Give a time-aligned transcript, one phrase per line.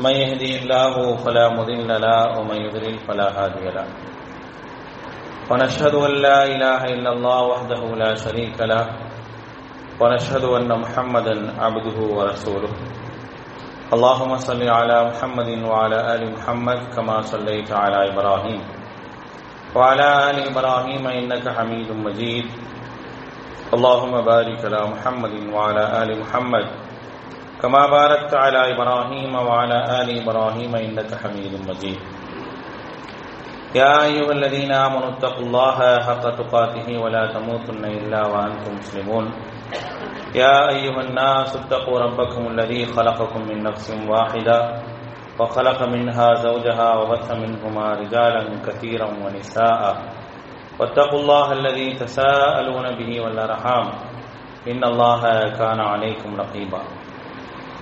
[0.00, 3.86] من يهدي الله فلا مضل له ومن يضلل فلا هادي له.
[5.50, 8.86] ونشهد أن لا إله إلا الله وحده لا شريك له.
[10.00, 12.72] ونشهد أن محمدا عبده ورسوله.
[13.92, 18.60] اللهم صل على محمد وعلى آل محمد كما صليت على إبراهيم.
[19.74, 22.46] وعلى آل إبراهيم إنك حميد مجيد.
[23.74, 26.66] اللهم بارك على محمد وعلى آل محمد
[27.62, 31.98] كما باركت على إبراهيم وعلى آل إبراهيم إنك حميد مجيد.
[33.74, 39.26] يا أيها الذين آمنوا اتقوا الله حق تقاته ولا تموتن إلا وأنتم مسلمون.
[40.34, 44.58] يا أيها الناس اتقوا ربكم الذي خلقكم من نفس واحدة
[45.40, 49.82] وخلق منها زوجها وبث منهما رجالا كثيرا ونساء.
[50.80, 53.86] واتقوا الله الذي تساءلون به والأرحام.
[54.68, 55.22] إن الله
[55.56, 56.82] كان عليكم رقيبا.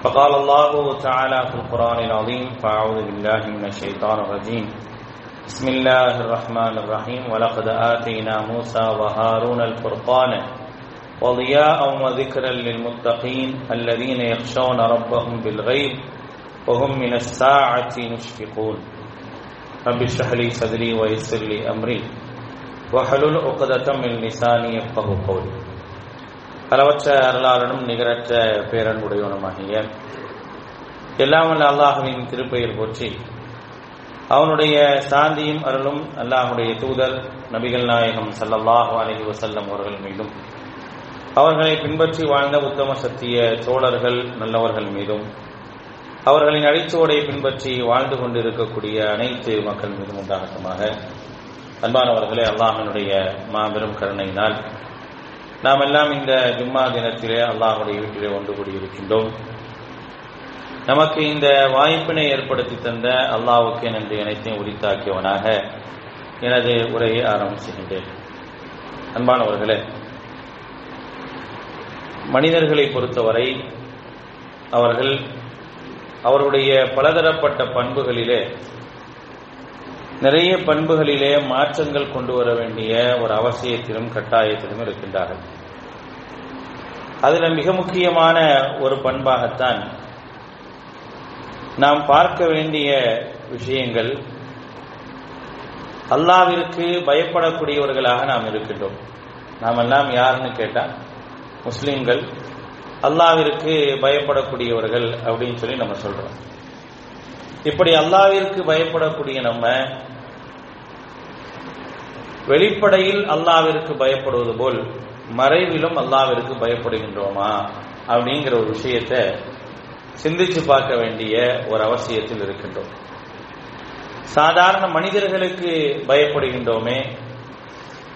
[0.00, 4.64] فقال الله تعالى في القرآن العظيم فأعوذ بالله من الشيطان الرجيم.
[5.44, 10.32] بسم الله الرحمن الرحيم ولقد آتينا موسى وهارون الفرقان
[11.20, 15.92] وضياء وذكرا للمتقين الذين يخشون ربهم بالغيب
[16.68, 18.76] وهم من الساعة مشفقون.
[19.86, 22.00] رب اشرح لي صدري ويسر لي أمري
[22.94, 25.52] وحلل عقدة من لساني يفقه قولي.
[26.74, 28.32] அளவற்ற அருளாளனும் நிகரற்ற
[28.70, 29.74] பேரன்புடையவனுமாகிய
[31.24, 33.08] எல்லாம் வல்ல அல்லாஹுவின் திருப்பெயர் போற்றி.
[34.34, 34.76] அவனுடைய
[35.10, 37.16] சாந்தியும் அருளும் அல்லாஹுடைய தூதர்
[37.54, 40.32] நபிகள் நாயகம் சல்லல்லாஹு அலஹி வசல்லம் அவர்கள் மீதும்.
[41.40, 43.36] அவர்களை பின்பற்றி வாழ்ந்த உத்தம சத்திய
[43.66, 45.24] தோழர்கள் நல்லவர்கள் மீதும்
[46.30, 50.80] அவர்களின் அடிச்சோடை பின்பற்றி வாழ்ந்து கொண்டிருக்கக்கூடிய அனைத்து மக்கள் மீதும் உண்டாகட்டமாக.
[51.86, 53.10] அன்பானவர்களே அல்லாஹனுடைய
[53.54, 54.56] மாபெரும் கருணையினால்
[55.62, 59.30] நாம் எல்லாம் இந்த ஜும்மா தினத்திலே அல்லாஹுடைய வீட்டிலே ஒன்று கூடியிருக்கின்றோம்.
[60.86, 65.64] நமக்கு இந்த வாய்ப்பினை ஏற்படுத்தி தந்த அல்லாவுக்கு நன்றி அனைத்தையும் உரித்தாக்கியவனாக
[66.40, 68.08] எனது உரையை ஆரம்பிச்சுகின்றேன்.
[69.14, 69.82] அன்பானவர்களே
[72.26, 73.64] மனிதர்களை பொறுத்தவரை
[74.70, 75.20] அவர்கள்
[76.22, 78.56] அவருடைய பலதரப்பட்ட பண்புகளிலே
[80.20, 85.40] நிறைய பண்புகளிலே மாற்றங்கள் கொண்டு வர வேண்டிய ஒரு அவசியத்திலும் கட்டாயத்திலும் இருக்கின்றார்கள்.
[87.20, 88.38] அதில் மிக முக்கியமான
[88.80, 89.80] ஒரு பண்பாகத்தான்
[91.78, 92.90] நாம் பார்க்க வேண்டிய
[93.50, 94.12] விஷயங்கள்
[96.10, 98.98] அல்லாவிற்கு பயப்படக்கூடியவர்களாக நாம் இருக்கின்றோம்.
[99.60, 100.94] நாம் எல்லாம் யாருன்னு கேட்டால்
[101.64, 102.22] முஸ்லீம்கள்
[103.02, 106.36] அல்லாவிற்கு பயப்படக்கூடியவர்கள் அப்படின்னு சொல்லி நம்ம சொல்றோம்.
[107.64, 109.88] இப்படி அல்லாவிற்கு பயப்படக்கூடிய நம்ம
[112.46, 114.82] வெளிப்படையில் அல்லாவிற்கு பயப்படுவது போல்
[115.36, 117.68] மறைவிலும் அல்லாவிற்கு பயப்படுகின்றோமா
[118.08, 119.38] அப்படிங்கிற ஒரு விஷயத்த
[120.22, 122.90] சிந்திச்சு பார்க்க வேண்டிய ஒரு அவசியத்தில் இருக்கின்றோம்.
[124.22, 127.16] சாதாரண மனிதர்களுக்கு பயப்படுகின்றோமே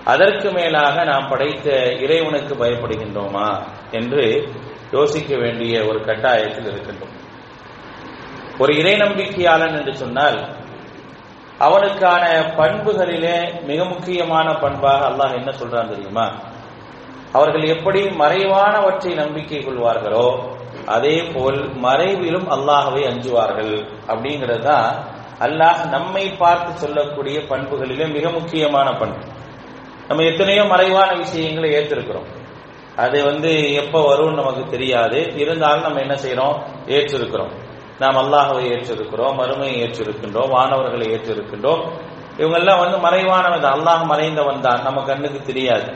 [0.05, 4.53] அதற்கு மேலாக நாம் படைத்த இறைவனுக்கு பயப்படுகின்றோமா என்று
[4.93, 7.23] யோசிக்க வேண்டிய ஒரு கட்டாயத்தில் இருக்கின்றோம்.
[8.59, 10.39] ஒரு இறை நம்பிக்கையாளன் என்று சொன்னால்
[11.59, 12.25] அவனுக்கான
[12.57, 16.33] பண்புகளிலே மிக முக்கியமான பண்பாக அல்லாஹ் என்ன சொல்றான் தெரியுமா?
[17.33, 20.27] அவர்கள் எப்படி மறைவானவற்றை நம்பிக்கை கொள்வார்களோ
[20.87, 23.75] அதே போல் மறைவிலும் அல்லாஹவை அஞ்சுவார்கள்
[24.09, 24.89] அப்படிங்கிறது தான்
[25.41, 29.23] அல்லாஹ் நம்மை பார்த்து சொல்லக்கூடிய பண்புகளிலே மிக முக்கியமான பண்பு.
[30.09, 32.29] நம்ம எத்தனையோ மறைவான விஷயங்களை ஏற்றிருக்கிறோம்.
[32.97, 35.37] அது வந்து எப்ப வரும்னு நமக்கு தெரியாது.
[35.37, 37.53] இருந்தாலும் நம்ம என்ன செய்யறோம் ஏற்றிருக்கிறோம்.
[37.99, 41.83] நாம் அல்லாஹவை ஏற்றிருக்கிறோம் மறுமையை ஏற்றிருக்கின்றோம் வானவர்களை ஏற்றிருக்கின்றோம்.
[42.39, 44.83] இவங்கெல்லாம் வந்து மறைவானவன் அல்லாஹ் மறைந்தவன் தான்.
[44.83, 45.89] நம்ம கண்ணுக்கு தெரியாது.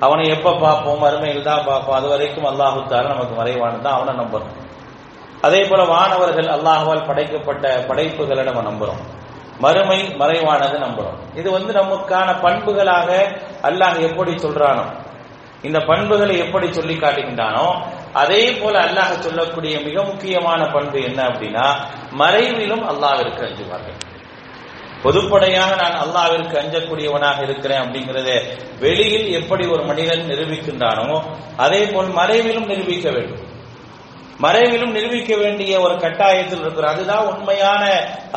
[0.00, 1.02] அவனை எப்ப பார்ப்போம்?
[1.04, 1.96] மறுமையில் தான் பார்ப்போம்.
[1.96, 3.96] அது வரைக்கும் அல்லாஹுத்தார நமக்கு மறைவானது தான்.
[3.98, 4.52] அவனை நம்புறோம்.
[5.40, 9.02] அதே போல வானவர்கள் அல்லாஹால் படைக்கப்பட்ட படைப்புகளை நம்ம நம்புறோம்.
[9.58, 11.18] மறுமை மறைவானது நம்புறோம்.
[11.34, 13.10] இது வந்து நமக்கான பண்புகளாக
[13.62, 14.84] அல்லாஹ் எப்படி சொல்றானோ
[15.62, 17.66] இந்த பண்புகளை எப்படி சொல்லி காட்டுகின்றானோ
[18.12, 21.66] அதே போல அல்லாஹ் சொல்லக்கூடிய மிக முக்கியமான பண்பு என்ன அப்படின்னா
[22.20, 24.00] மறைவிலும் அல்லாவிற்கு அஞ்சுவார்கள்.
[25.04, 28.30] பொதுப்படையாக நான் அல்லாவிற்கு அஞ்சக்கூடியவனாக இருக்கிறேன் அப்படிங்கறத
[28.80, 31.16] வெளியில் எப்படி ஒரு மனிதன் நிரூபிக்கின்றானோ
[31.56, 33.42] அதே போல் மறைவிலும் நிரூபிக்க வேண்டும்.
[34.44, 37.82] மறைவிலும் நிரூபிக்க வேண்டிய ஒரு கட்டாயத்தில் இருக்கிறோம் அதுதான் உண்மையான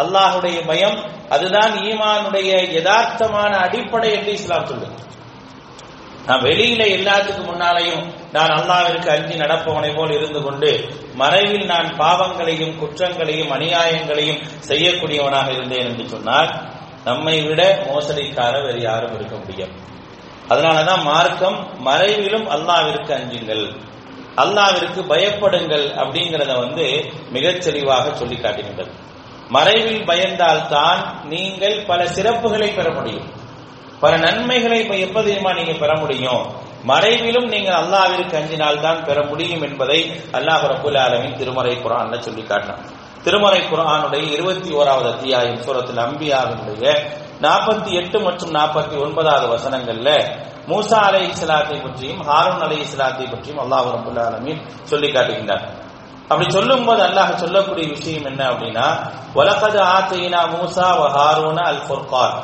[0.02, 0.98] அல்லாஹுடைய பயம்
[1.30, 4.96] அதுதான் ஈமானுடைய யதார்த்தமான அடிப்படை என்று இஸ்லாம் சொல்லுது.
[6.28, 10.70] நான் வெளியில எல்லாத்துக்கும் முன்னாலையும் நான் அல்லாவிற்கு அஞ்சி நடப்பவனை போல் இருந்து கொண்டு
[11.16, 16.50] மறைவில் நான் பாவங்களையும் குற்றங்களையும் அநியாயங்களையும் செய்யக்கூடியவனாக இருந்தேன் என்று சொன்னால்
[17.04, 19.74] நம்மை விட மோசடிக்காரர் வேறு யாரும் இருக்க முடியும்.
[20.50, 23.64] அதனாலதான் மார்க்கம் மறைவிலும் அல்லாவிற்கு அஞ்சுங்கள்
[24.36, 26.86] அல்லாவிற்கு பயப்படுங்கள் அப்படிங்கிறத வந்து
[27.32, 28.92] மிகச் தெளிவாக சொல்லி காட்டுகின்றது.
[29.50, 33.44] மறைவில் பயந்தால்தான் நீங்கள் பல சிறப்புகளை பெற முடியும்.
[34.06, 36.44] பல நன்மைகளை இப்ப எப்ப தெரியுமா நீங்க பெற முடியும்?
[36.90, 40.00] மறைவிலும் நீங்கள் அல்லாவிற்கு அஞ்சினால் தான் பெற முடியும் என்பதை
[40.38, 42.84] அல்லாஹ் ரபுல் ஆலமின் திருமறை குரான் சொல்லி காட்டினான்.
[43.26, 46.92] திருமறை குரானுடைய இருபத்தி ஓராவது அத்தியாயம் சூரத்தில் அம்பியாவினுடைய
[47.46, 50.10] நாற்பத்தி எட்டு மற்றும் நாற்பத்தி ஒன்பதாவது வசனங்கள்ல
[50.70, 55.66] மூசா அலை இஸ்லாத்தை பற்றியும் ஹாரூன் அலை இஸ்லாத்தை பற்றியும் அல்லாஹ் ரபுல் ஆலமின் சொல்லி காட்டுகின்றார்.
[56.30, 58.88] அப்படி சொல்லும் போது அல்லாஹ் சொல்லக்கூடிய விஷயம் என்ன அப்படின்னா
[59.40, 60.88] உலகது ஆத்தையினா மூசா
[61.18, 62.38] ஹாரூன அல் ஃபுர்கான்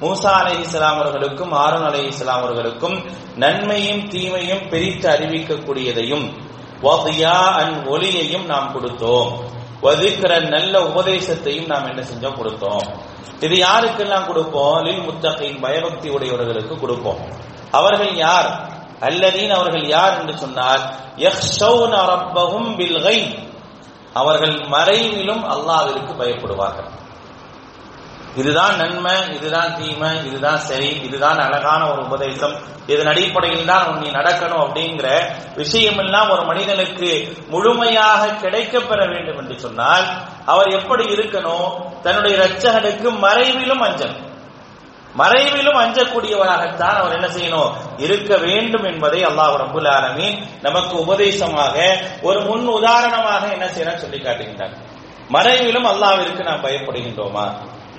[0.00, 3.04] மூசா அலை இஸ்லாம் அவர்களுக்கும் ஆரோன் அலை இஸ்லாம் அவர்களுக்கும்
[3.36, 6.48] நன்மையும் தீமையும் பிரித்து அறிவிக்கக்கூடியதையும்
[6.82, 9.32] அன் ஒளியையும் நாம் கொடுத்தோம்.
[9.82, 12.34] வதிக்கிற நல்ல உபதேசத்தையும் நாம் என்ன செஞ்சோம்?
[12.34, 12.86] கொடுத்தோம்.
[13.40, 14.84] இது யாருக்கெல்லாம் கொடுப்போம்?
[14.84, 17.20] லில் முத்தகையின் பயபக்தி உடையவர்களுக்கு கொடுப்போம்.
[17.70, 18.68] அவர்கள் யார்?
[19.00, 20.80] அல்லதீன் அவர்கள் யார் என்று சொன்னால்
[24.12, 26.98] அவர்கள் மறைவிலும் அல்லாவிற்கு பயப்படுவார்கள்.
[28.36, 32.54] இதுதான் நன்மை இதுதான் தீமை இதுதான் சரி இதுதான் அழகான ஒரு உபதேசம்.
[32.86, 35.08] இதன் அடிப்படையில் தான் நீ நடக்கணும் அப்படிங்கிற
[35.56, 37.10] விஷயம் எல்லாம் ஒரு மனிதனுக்கு
[37.48, 40.06] முழுமையாக கிடைக்க பெற வேண்டும் என்று சொன்னால்
[40.44, 41.68] அவர் எப்படி இருக்கணும்?
[42.02, 44.28] தன்னுடைய இரட்சகனுக்கு மறைவிலும் அஞ்சல்
[45.16, 47.72] மறைவிலும் அஞ்சக்கூடியவராகத்தான் அவர் என்ன செய்யணும்?
[47.96, 51.76] இருக்க வேண்டும் என்பதை அல்லாஹ் ரபுல் ஆலமீன் நமக்கு உபதேசமாக
[52.22, 54.76] ஒரு முன் உதாரணமாக என்ன செய்யணும் சொல்லி காட்டுகின்றார்
[55.30, 57.46] மறைவிலும் அல்லாவிற்கு நாம் பயப்படுகின்றோமா?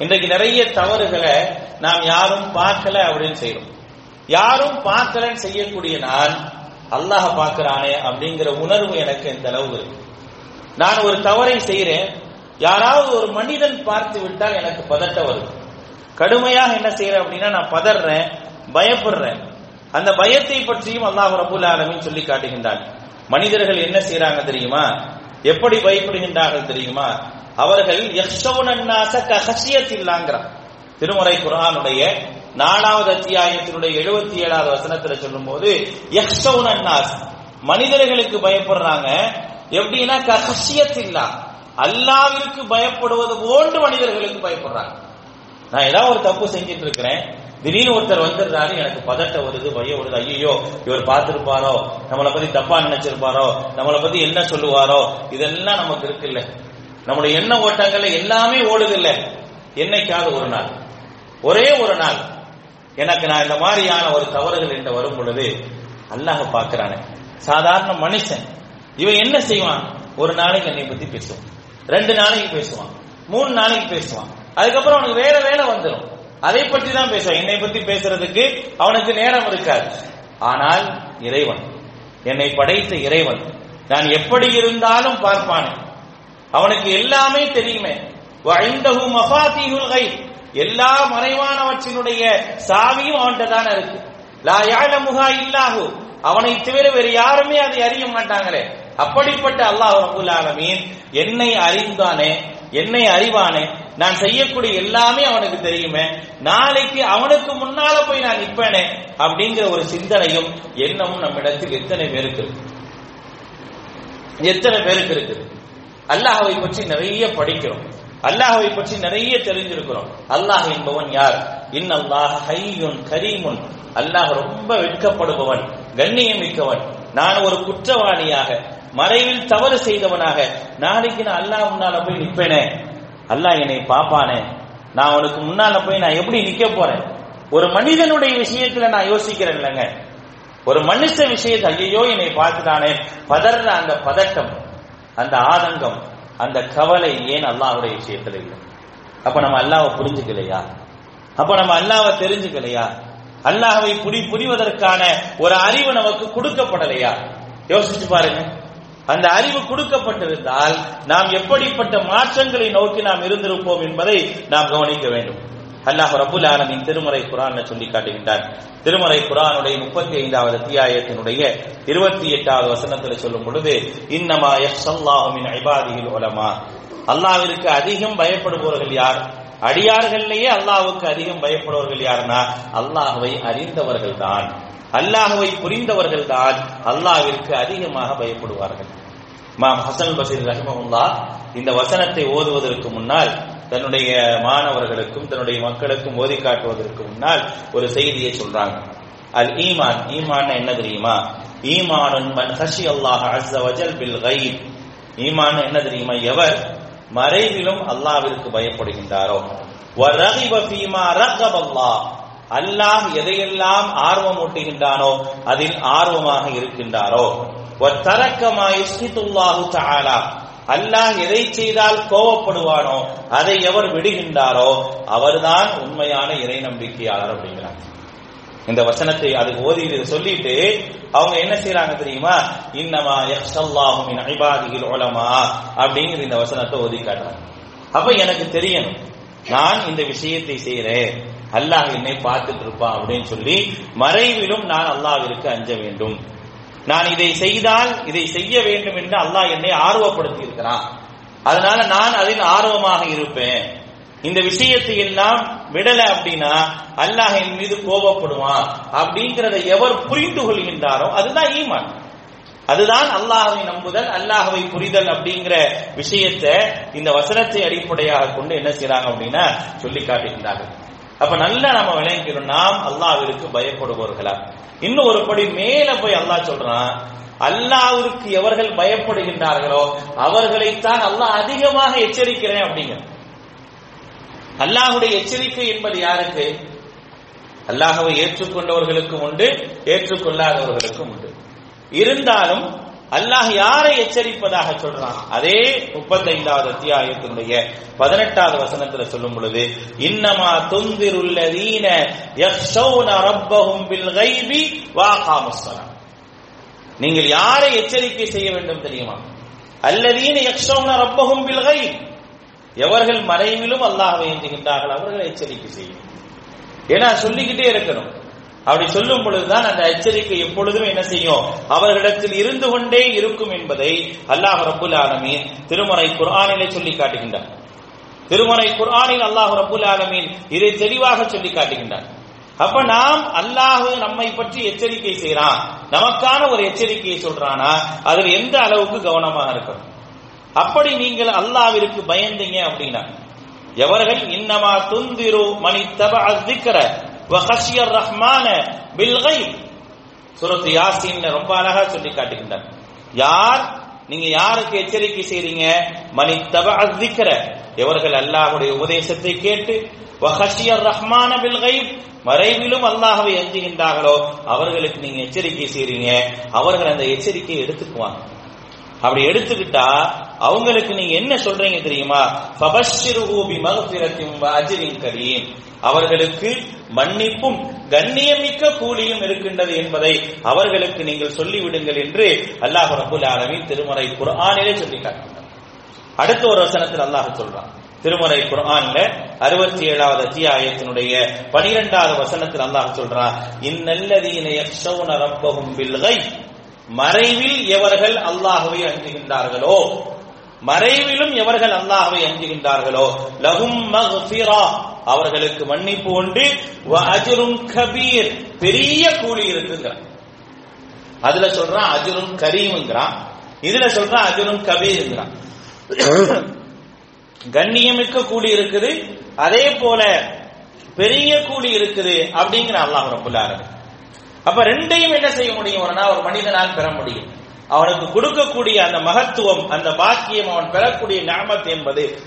[0.01, 1.35] இன்றைக்கு நிறைய தவறுகளை
[1.79, 3.69] நாம் யாரும் பார்க்கல அப்படின்னு செய்யறோம்
[4.27, 6.33] யாரும் பார்க்கலன்னு செய்யக்கூடிய நான்
[6.91, 9.97] அல்லாஹ் பார்க்கிறானே அப்படிங்கிற உணர்வு எனக்கு எந்த அளவு இருக்கு.
[10.77, 12.07] நான் ஒரு தவறை செய்யறேன்
[12.57, 15.49] யாராவது ஒரு மனிதன் பார்த்து விட்டால் எனக்கு பதட்ட வருது
[16.15, 18.27] கடுமையாக என்ன செய்யறேன் அப்படின்னா நான் பதறேன்
[18.73, 19.39] பயப்படுறேன்.
[19.91, 22.81] அந்த பயத்தை பற்றியும் அல்லாஹ் ரபுல் ஆலமின் சொல்லி காட்டுகின்றான்.
[23.27, 24.83] மனிதர்கள் என்ன செய்யறாங்க தெரியுமா?
[25.43, 27.07] எப்படி பயப்படுகின்றார்கள் தெரியுமா?
[27.61, 28.13] அவர்கள்
[29.29, 30.49] கஹசியத்தில்லாங்கிறான்
[30.99, 35.87] திருமுறை குரானுடைய நாலாவது அத்தியாயத்தினுடைய எழுபத்தி ஏழாவது வசனத்துல சொல்லும் போது
[37.61, 39.09] மனிதர்களுக்கு பயப்படுறாங்க.
[39.69, 41.23] எப்படின்னா கஹசியத்தில்லா
[41.77, 44.93] அல்லாவிற்கு பயப்படுவது போன்று மனிதர்களுக்கு பயப்படுறாங்க.
[45.71, 50.15] நான் ஏதாவது ஒரு தப்பு செஞ்சிட்டு இருக்கிறேன் திடீர்னு ஒருத்தர் வந்துடுறாரு எனக்கு பதட்டம் வருது பயம் வருது.
[50.15, 51.89] ஐயோ இவர் பார்த்திருப்பாரோ?
[52.11, 53.53] நம்மளை பத்தி தப்பா நினைச்சிருப்பாரோ?
[53.75, 55.09] நம்மளை பத்தி என்ன சொல்லுவாரோ?
[55.29, 56.69] இதெல்லாம் நமக்கு இருக்குல்ல.
[57.05, 59.15] நம்முடைய எண்ண ஓட்டங்கள்ல எல்லாமே ஓடுது இல்ல
[59.75, 60.69] என்னைக்காவது ஒரு நாள்.
[61.41, 62.39] ஒரே ஒரு நாள்.
[62.95, 65.65] எனக்கு நான் இந்த மாதிரியான ஒரு தவறுகள் என்று வரும் பொழுது
[66.09, 66.99] அல்லாஹ் பாக்குறானே
[67.37, 68.47] சாதாரண மனுஷன்.
[68.95, 69.99] இவன் என்ன செய்வான்?
[70.15, 71.47] ஒரு நாளைக்கு என்னை பத்தி பேசுவான்.
[71.87, 72.89] ரெண்டு நாளைக்கு பேசுவான்.
[73.27, 74.27] மூணு நாளைக்கு பேசுவான்.
[74.55, 76.09] அதுக்கப்புறம் அவனுக்கு வேற வேலை வந்துடும்
[76.39, 77.35] அதை பற்றி தான் பேசுவான்.
[77.35, 79.97] என்னை பத்தி பேசுறதுக்கு அவனுக்கு நேரம் இருக்காது.
[80.39, 81.81] ஆனால் இறைவன்.
[82.23, 83.53] என்னை படைத்த இறைவன்.
[83.87, 85.89] நான் எப்படி இருந்தாலும் பார்ப்பானே.
[86.51, 87.93] அவனுக்கு எல்லாமே தெரியுமே.
[90.53, 92.23] எல்லா மறைவானவற்றினுடைய
[92.67, 93.99] சாவியும் அவன்கிட்ட தானே இருக்கு.
[94.43, 95.83] லா யாழமுகா இல்லாஹு.
[96.21, 98.63] அவனை தவிர வேறு யாருமே அதை அறிய மாட்டாங்களே.
[98.97, 100.81] அப்படிப்பட்ட அல்லாஹ் ரபுல் ஆலமீன்
[101.11, 102.31] என்னை அறிந்தானே
[102.71, 106.05] என்னை அறிவானே நான் செய்யக்கூடிய எல்லாமே அவனுக்கு தெரியுமே.
[106.39, 108.83] நாளைக்கு அவனுக்கு முன்னால போய் நான் நிற்பேனே
[109.17, 112.69] அப்படிங்கிற ஒரு சிந்தனையும் எண்ணமும் நம்மிடத்தில் எத்தனை பேருக்கு இருக்கு?
[114.37, 115.59] எத்தனை பேருக்கு இருக்குது
[116.11, 117.83] அல்லாஹவை பற்றி நிறைய படிக்கிறோம்.
[118.21, 120.09] அல்லாஹாவை பற்றி நிறைய தெரிஞ்சிருக்கிறோம்.
[120.29, 121.67] அல்லாஹ் என்பவன் யார்?
[121.71, 123.59] இன் அல்லாஹ் ஹையுன் கரீமுன்.
[123.95, 125.63] அல்லாஹ் ரொம்ப வெட்கப்படுபவன்
[125.95, 126.81] கண்ணியமிக்கவன்.
[127.13, 128.49] நான் ஒரு குற்றவாளியாக
[128.93, 130.37] மறைவில் தவறு செய்தவனாக
[130.77, 132.63] நாளைக்கு நான் அல்லாஹ் முன்னால போய் நிற்பேனே?
[133.29, 134.39] அல்லாஹ் என்னை பாப்பானே
[134.93, 137.03] நான் அவனுக்கு முன்னால போய் நான் எப்படி நிக்க போறேன்?
[137.49, 139.83] ஒரு மனிதனுடைய விஷயத்துல நான் யோசிக்கிறேன் இல்லைங்க.
[140.65, 142.91] ஒரு மனுஷ விஷயத்தை ஐயோ என்னை பார்த்துட்டானே?
[143.27, 144.60] பதற அந்த பதட்டம்.
[145.15, 146.01] அந்த ஆதங்கம்
[146.37, 148.57] அந்த கவலை ஏன் அல்லாஹுடைய விஷயத்துல இல்லை?
[149.23, 150.63] அப்ப நம்ம அல்லாவை புரிஞ்சுக்கலையா?
[151.35, 153.09] அப்ப நம்ம அல்லாவை தெரிஞ்சுக்கலையா?
[153.43, 155.03] அல்லாஹவை புரி புரிவதற்கான
[155.37, 157.11] ஒரு அறிவு நமக்கு கொடுக்கப்படலையா?
[157.67, 158.59] யோசிச்சு பாருங்க.
[159.05, 160.75] அந்த அறிவு கொடுக்கப்பட்டிருந்தால்
[161.05, 165.60] நாம் எப்படிப்பட்ட மாற்றங்களை நோக்கி நாம் இருந்திருப்போம் என்பதை நாம் கவனிக்க வேண்டும்.
[165.89, 168.43] அல்லாஹ் ரபுல் ஆலமின் திருமறை குரான் சொல்லி காட்டுகின்றார்
[168.83, 171.41] திருமறை குரானுடைய முப்பத்தி ஐந்தாவது அத்தியாயத்தினுடைய
[171.85, 173.73] இருபத்தி எட்டாவது வசனத்தில் சொல்லும் பொழுது
[174.09, 176.49] இன்னமா யஹ்ஸல்லாஹு மின் இபாதிஹில் உலமா.
[177.07, 179.19] அல்லாவிற்கு அதிகம் பயப்படுபவர்கள் யார்?
[179.61, 182.39] அடியார்கள்லேயே அல்லாஹுக்கு அதிகம் பயப்படுபவர்கள் யாருன்னா
[182.73, 184.47] அல்லாஹுவை அறிந்தவர்கள் தான்
[184.93, 188.89] அல்லாஹுவை புரிந்தவர்கள் தான் அல்லாவிற்கு அதிகமாக பயப்படுவார்கள்.
[189.57, 191.05] மாம் ஹசன் பசீர் ரஹ்மஹுல்லா
[191.53, 193.31] இந்த வசனத்தை ஓதுவதற்கு முன்னால்
[193.71, 198.77] தன்னுடைய மாணவர்களுக்கும் தன்னுடைய மக்களுக்கும் ஓதி காட்டுவதற்கு முன்னால் ஒரு செய்தியை சொல்றாங்க.
[199.31, 201.15] அல் ஈமான் ஈமான் என்ன தெரியுமா?
[201.61, 204.61] ஈமானுன் மன் ஹஷி அல்லாஹ் அஸ்ஸ வஜல் பில் கைப்
[205.15, 206.13] ஈமான் என்ன தெரியுமா?
[206.13, 206.79] எவர்
[207.15, 209.43] மறைவிலும் அல்லாவிற்கு பயப்படுகின்றாரோ.
[209.97, 212.01] வரகிப ஃபீமா ரகப அல்லாஹ்.
[212.53, 217.25] அல்லாஹ் எதையெல்லாம் ஆர்வம் ஊட்டுகின்றானோ அதில் ஆர்வமாக இருக்கின்றாரோ.
[217.79, 220.40] தரக்கமாய் யுஸ்ஹிதுல்லாஹு தஆலா.
[220.67, 222.97] அல்லாஹ் எதை செய்தால் கோவப்படுவானோ
[223.29, 224.69] அதை எவர் விடுகின்றாரோ
[225.05, 227.81] அவர்தான் உண்மையான இறை நம்பிக்கையாளர் அப்படிங்கிறாங்க.
[228.67, 232.35] இந்த வசனத்தை அது ஓதி சொல்லிட்டு அவங்க என்ன செய்யறாங்க தெரியுமா?
[232.73, 235.29] இன்னமா யக்ஷல்லாஹு மின் உலமா
[235.75, 237.39] அப்படிங்கிற இந்த வசனத்தை ஓதி காட்டுறாங்க.
[237.91, 238.99] அப்ப எனக்கு தெரியணும்
[239.49, 241.13] நான் இந்த விஷயத்தை செய்யறேன்
[241.51, 246.19] அல்லாஹ் என்னை பார்த்துட்டு இருப்பான் அப்படின்னு சொல்லி மறைவிலும் நான் அல்லாவிற்கு அஞ்ச வேண்டும்.
[246.85, 250.85] நான் இதை செய்தால் இதை செய்ய வேண்டும் என்று அல்லாஹ் என்னை ஆர்வப்படுத்தி இருக்கிறான்
[251.43, 253.63] அதனால நான் அதில் ஆர்வமாக இருப்பேன்.
[254.21, 255.39] இந்த விஷயத்தை எல்லாம்
[255.75, 256.53] விடல அப்படின்னா
[257.03, 258.67] அல்லாஹ் என் மீது கோபப்படுவான்
[258.99, 261.89] அப்படிங்கிறத எவர் புரிந்து கொள்கின்றாரோ அதுதான் ஈமான்.
[262.67, 265.55] அதுதான் அல்லாஹவை நம்புதல் அல்லாஹவை புரிதல் அப்படிங்கிற
[265.95, 266.53] விஷயத்தை
[266.93, 269.45] இந்த வசனத்தை அடிப்படையாக கொண்டு என்ன செய்யறாங்க அப்படின்னா
[269.83, 270.71] சொல்லி காட்டுகின்றார்கள்.
[271.21, 274.33] அப்ப நல்லா நம்ம விளங்கிக்கிறோம் நாம் அல்லாவிற்கு பயப்படுபவர்களா?
[274.79, 276.91] இன்னும் ஒரு படி மேல போய் அல்லாஹ் சொல்றான்
[277.39, 279.83] அல்லாவிற்கு எவர்கள் பயப்படுகின்றார்களோ
[280.15, 282.99] அவர்களைத்தான் அல்லாஹ் அதிகமாக எச்சரிக்கிறேன் அப்படிங்கிற
[284.59, 286.45] அல்லாஹுடைய எச்சரிக்கை என்பது யாருக்கு?
[287.67, 289.47] அல்லாஹவை ஏற்றுக்கொண்டவர்களுக்கும் உண்டு
[289.85, 291.29] ஏற்றுக்கொள்ளாதவர்களுக்கும் உண்டு.
[291.91, 292.63] இருந்தாலும்
[293.11, 295.29] அல்லாஹ் யாரை எச்சரிப்பதாக சொல்றான்?
[295.29, 305.89] அதே முப்பத்தைந்தாவது அத்தியாயத்தினுடைய பதினெட்டாவது வசனத்துல சொல்லும் பொழுது இன்னமா துந்திருள்ளதீன ரப்பஹும் பில் கைபி வாகாமுஸ்ஸலாம்.
[306.99, 309.19] நீங்கள் யாரை எச்சரிக்கை செய்ய வேண்டும் தெரியுமா?
[309.81, 312.09] அல்லதீன யக்ஷௌன ரப்பஹும் பில் கைப்
[312.75, 316.09] எவர்கள் மறைவிலும் அல்லாஹ் வேண்டுகின்றார்கள் அவர்களை எச்சரிக்கை செய்யும்.
[316.87, 318.19] ஏன்னா சொல்லிக்கிட்டே இருக்கணும்.
[318.65, 321.43] அப்படி சொல்லும் பொழுதுதான் அந்த எச்சரிக்கை எப்பொழுதும் என்ன செய்யும்?
[321.67, 323.91] அவர்களிடத்தில் இருந்து கொண்டே இருக்கும் என்பதை
[324.27, 327.47] அல்லாஹ் ரபுல் ஆலமீன் திருமறை குர்ஆனிலே சொல்லி காட்டுகின்றார்
[328.29, 332.07] திருமறை குர்ஆனில் அல்லாஹ் ரபுல் ஆலமீன் இதை தெளிவாக சொல்லி காட்டுகின்றார்
[332.59, 335.59] அப்ப நாம் அல்லாஹ் நம்மை பற்றி எச்சரிக்கை செய்யறான்
[335.91, 337.71] நமக்கான ஒரு எச்சரிக்கையை சொல்றானா?
[338.03, 339.87] அதில் எந்த அளவுக்கு கவனமாக இருக்கணும்?
[340.53, 343.01] அப்படி நீங்கள் அல்லாவிற்கு பயந்தீங்க அப்படின்னா
[343.75, 346.77] எவர்கள் இன்னமா துந்திரு மணி தப அத்திக்கர
[347.31, 348.45] வஹஷியர் ரஹ்மான
[348.95, 349.37] பில்கை
[350.41, 352.65] சுரத்து யாசின் ரொம்ப அழகா சொல்லி காட்டுகின்றார்.
[353.13, 353.63] யார்?
[354.07, 355.65] நீங்க யாருக்கு எச்சரிக்கை செய்றீங்க?
[356.11, 357.29] மணி தப இவர்கள்
[357.75, 359.75] எவர்கள் அல்லாஹுடைய உபதேசத்தை கேட்டு
[360.21, 361.75] வஹஷியர் ரஹ்மான பில்கை
[362.25, 366.09] மறைவிலும் அல்லாஹவை அஞ்சுகின்றார்களோ அவர்களுக்கு நீங்க எச்சரிக்கை செய்றீங்க.
[366.51, 368.19] அவர்கள் அந்த எச்சரிக்கையை எடுத்துக்குவாங்க.
[369.01, 369.87] அப்படி எடுத்துக்கிட்டா
[370.47, 372.21] அவங்களுக்கு நீங்க என்ன சொல்றீங்க தெரியுமா?
[372.59, 375.45] ஃபபஷ்ஷிருஹு பிமக்ஃபிரத்தின் அஜிரின் கரீம்.
[375.81, 376.49] அவர்களுக்கு
[376.97, 382.25] மன்னிப்பும் கண்ணியமிக்க கூலியும் இருக்கின்றது என்பதை அவர்களுக்கு நீங்கள் சொல்லிவிடுங்கள் என்று
[382.65, 385.47] அல்லாஹ் ரபுல் ஆலமின் திருமறை குர்ஆனிலே சொல்லி காட்டுகிறார்
[386.15, 387.69] அடுத்த ஒரு வசனத்தில் அல்லாஹ் சொல்றான்.
[388.03, 388.97] திருமறை குர்ஆன்ல
[389.39, 391.13] அறுபத்தி ஏழாவது அத்தியாயத்தினுடைய
[391.51, 393.35] பனிரெண்டாவது வசனத்தில் அல்லாஹ் சொல்றான்
[393.69, 395.97] இன்னல்லதீன யக்ஷௌன ரப்பஹும் பில்
[396.99, 399.75] மறைவில் எவர்கள் அல்லாஹுவை அஞ்சுகின்றார்களோ
[400.65, 403.13] மறைவிலும் எவர்கள் அல்லாஹுவை அஞ்சுகின்றார்களோ?
[403.39, 404.61] லகும் மஹ்ஃபிரா
[405.05, 406.55] அவர்களுக்கு மன்னிப்பு உண்டு.
[406.89, 408.57] வ அஜ்ருன் கபீர்.
[408.59, 410.03] பெரிய கூலி இருக்குங்கிறான்.
[411.21, 413.13] அதுல சொல்றான் அஜுரும் கரீம்ங்கிறான்.
[413.61, 415.31] இதுல சொல்றான் அஜுரும் கபீர்ங்கிறான்.
[417.51, 419.19] கண்ணியமிக்க கூலி இருக்குது.
[419.35, 420.01] அதே போல
[420.95, 423.79] பெரிய கூலி இருக்குது அப்படிங்கிற அல்லாஹ் ரபுல் ஆலமீன்.
[424.43, 425.81] அப்ப ரெண்டையும் என்ன செய்ய முடியும்?
[425.81, 427.39] ஒரு மனிதனால் பெற முடியும்.
[427.71, 432.21] அவனுக்கு கொடுக்கக்கூடிய அந்த மகத்துவம் அந்த பாக்கியம் அவன் பெறக்கூடிய ஞாபத் என்பது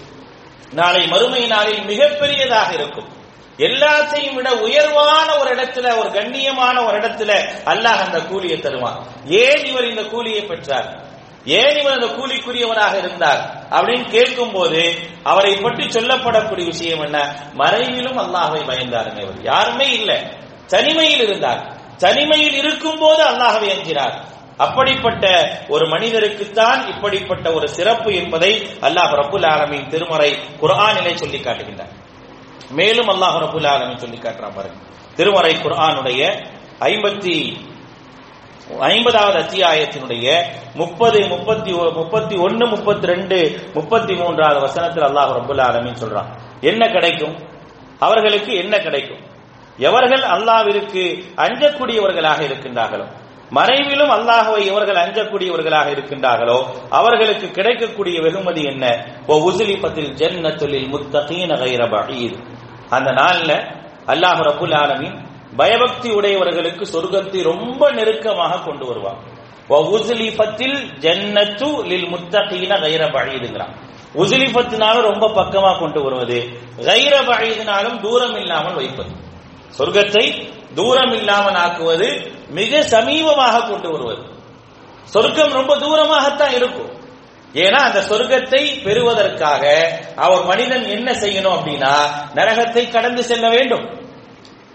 [0.70, 3.08] நாளை மறுமை நாளில் மிகப்பெரியதாக இருக்கும்.
[3.56, 9.06] எல்லாத்தையும் விட உயர்வான ஒரு இடத்துல ஒரு கண்ணியமான ஒரு இடத்துல அல்லாஹ் அந்த கூலியை தருவான்.
[9.24, 11.04] ஏன் இவர் இந்த கூலியை பெற்றார்?
[11.44, 13.68] ஏன் இவர் அந்த கூலிக்குரியவராக இருந்தார்?
[13.70, 17.36] அப்படின்னு கேட்கும் போது அவரை பற்றி சொல்லப்படக்கூடிய விஷயம் என்ன?
[17.58, 19.42] மறைவிலும் அல்லாஹை பயந்தாருங்க இவர்.
[19.42, 20.18] யாருமே இல்லை.
[20.66, 21.76] தனிமையில் இருந்தார்.
[21.96, 24.32] தனிமையில் இருக்கும் போது அல்லாஹவை என்கிறார்.
[24.56, 25.26] அப்படிப்பட்ட
[25.68, 31.92] ஒரு மனிதருக்குத்தான் இப்படிப்பட்ட ஒரு சிறப்பு என்பதை அல்லாஹ் ரபுல் ஆலமின் திருமறை குரானிலே சொல்லி காட்டுகின்றார்.
[32.70, 34.80] மேலும் அல்லாஹ் ரபுல் ஆலமின் சொல்லி காட்டுறான் பாருங்க.
[35.16, 36.46] திருமறை குரானுடைய
[36.80, 37.56] ஐம்பத்தி
[38.80, 40.42] ஐம்பதாவது அத்தியாயத்தினுடைய
[40.74, 46.30] முப்பது முப்பத்தி முப்பத்தி ஒன்னு முப்பத்தி ரெண்டு முப்பத்தி மூன்றாவது வசனத்தில் அல்லாஹ் ரபுல் ஆலமின் சொல்றான்.
[46.60, 47.36] என்ன கிடைக்கும்?
[47.98, 49.20] அவர்களுக்கு என்ன கிடைக்கும்?
[49.78, 53.22] எவர்கள் அல்லாவிற்கு அஞ்சக்கூடியவர்களாக இருக்கின்றார்களோ
[53.56, 56.58] மறைவிலும் அல்லாஹுவை இவர்கள் அஞ்சக்கூடியவர்களாக இருக்கின்றார்களோ
[56.98, 58.84] அவர்களுக்கு கிடைக்கக்கூடிய வெகுமதி என்ன?
[59.26, 62.36] ஓ உசிலிபத்தில் ஜன்னத்துலில் முத்தகீன கைர பஈர்
[62.90, 63.50] அந்த நாள்ல
[64.12, 65.16] அல்லாஹ் ரபுல் ஆலமின்
[65.56, 69.18] பயபக்தி உடையவர்களுக்கு சொர்க்கத்தை ரொம்ப நெருக்கமாக கொண்டு வருவான்.
[69.68, 73.74] ஓ உசிலிபத்தில் ஜன்னத்து லில் முத்தகீன கைர பஈதுங்கிறான்
[74.22, 76.38] உசிலிபத்தினாலும் ரொம்ப பக்கமா கொண்டு வருவது
[76.88, 79.12] கைர பஈதினாலும் தூரம் இல்லாமல் வைப்பது.
[79.78, 84.22] சொர்க்கத்தை தூரம் இல்லாமல் ஆக்குவது மிக சமீபமாக கொண்டு வருவது.
[85.04, 86.92] சொர்க்கம் ரொம்ப தூரமாகத்தான் இருக்கும்.
[87.52, 89.64] ஏன்னா அந்த சொர்க்கத்தை பெறுவதற்காக
[90.16, 91.94] அவர் மனிதன் என்ன செய்யணும் அப்படின்னா
[92.34, 94.02] நரகத்தை கடந்து செல்ல வேண்டும்.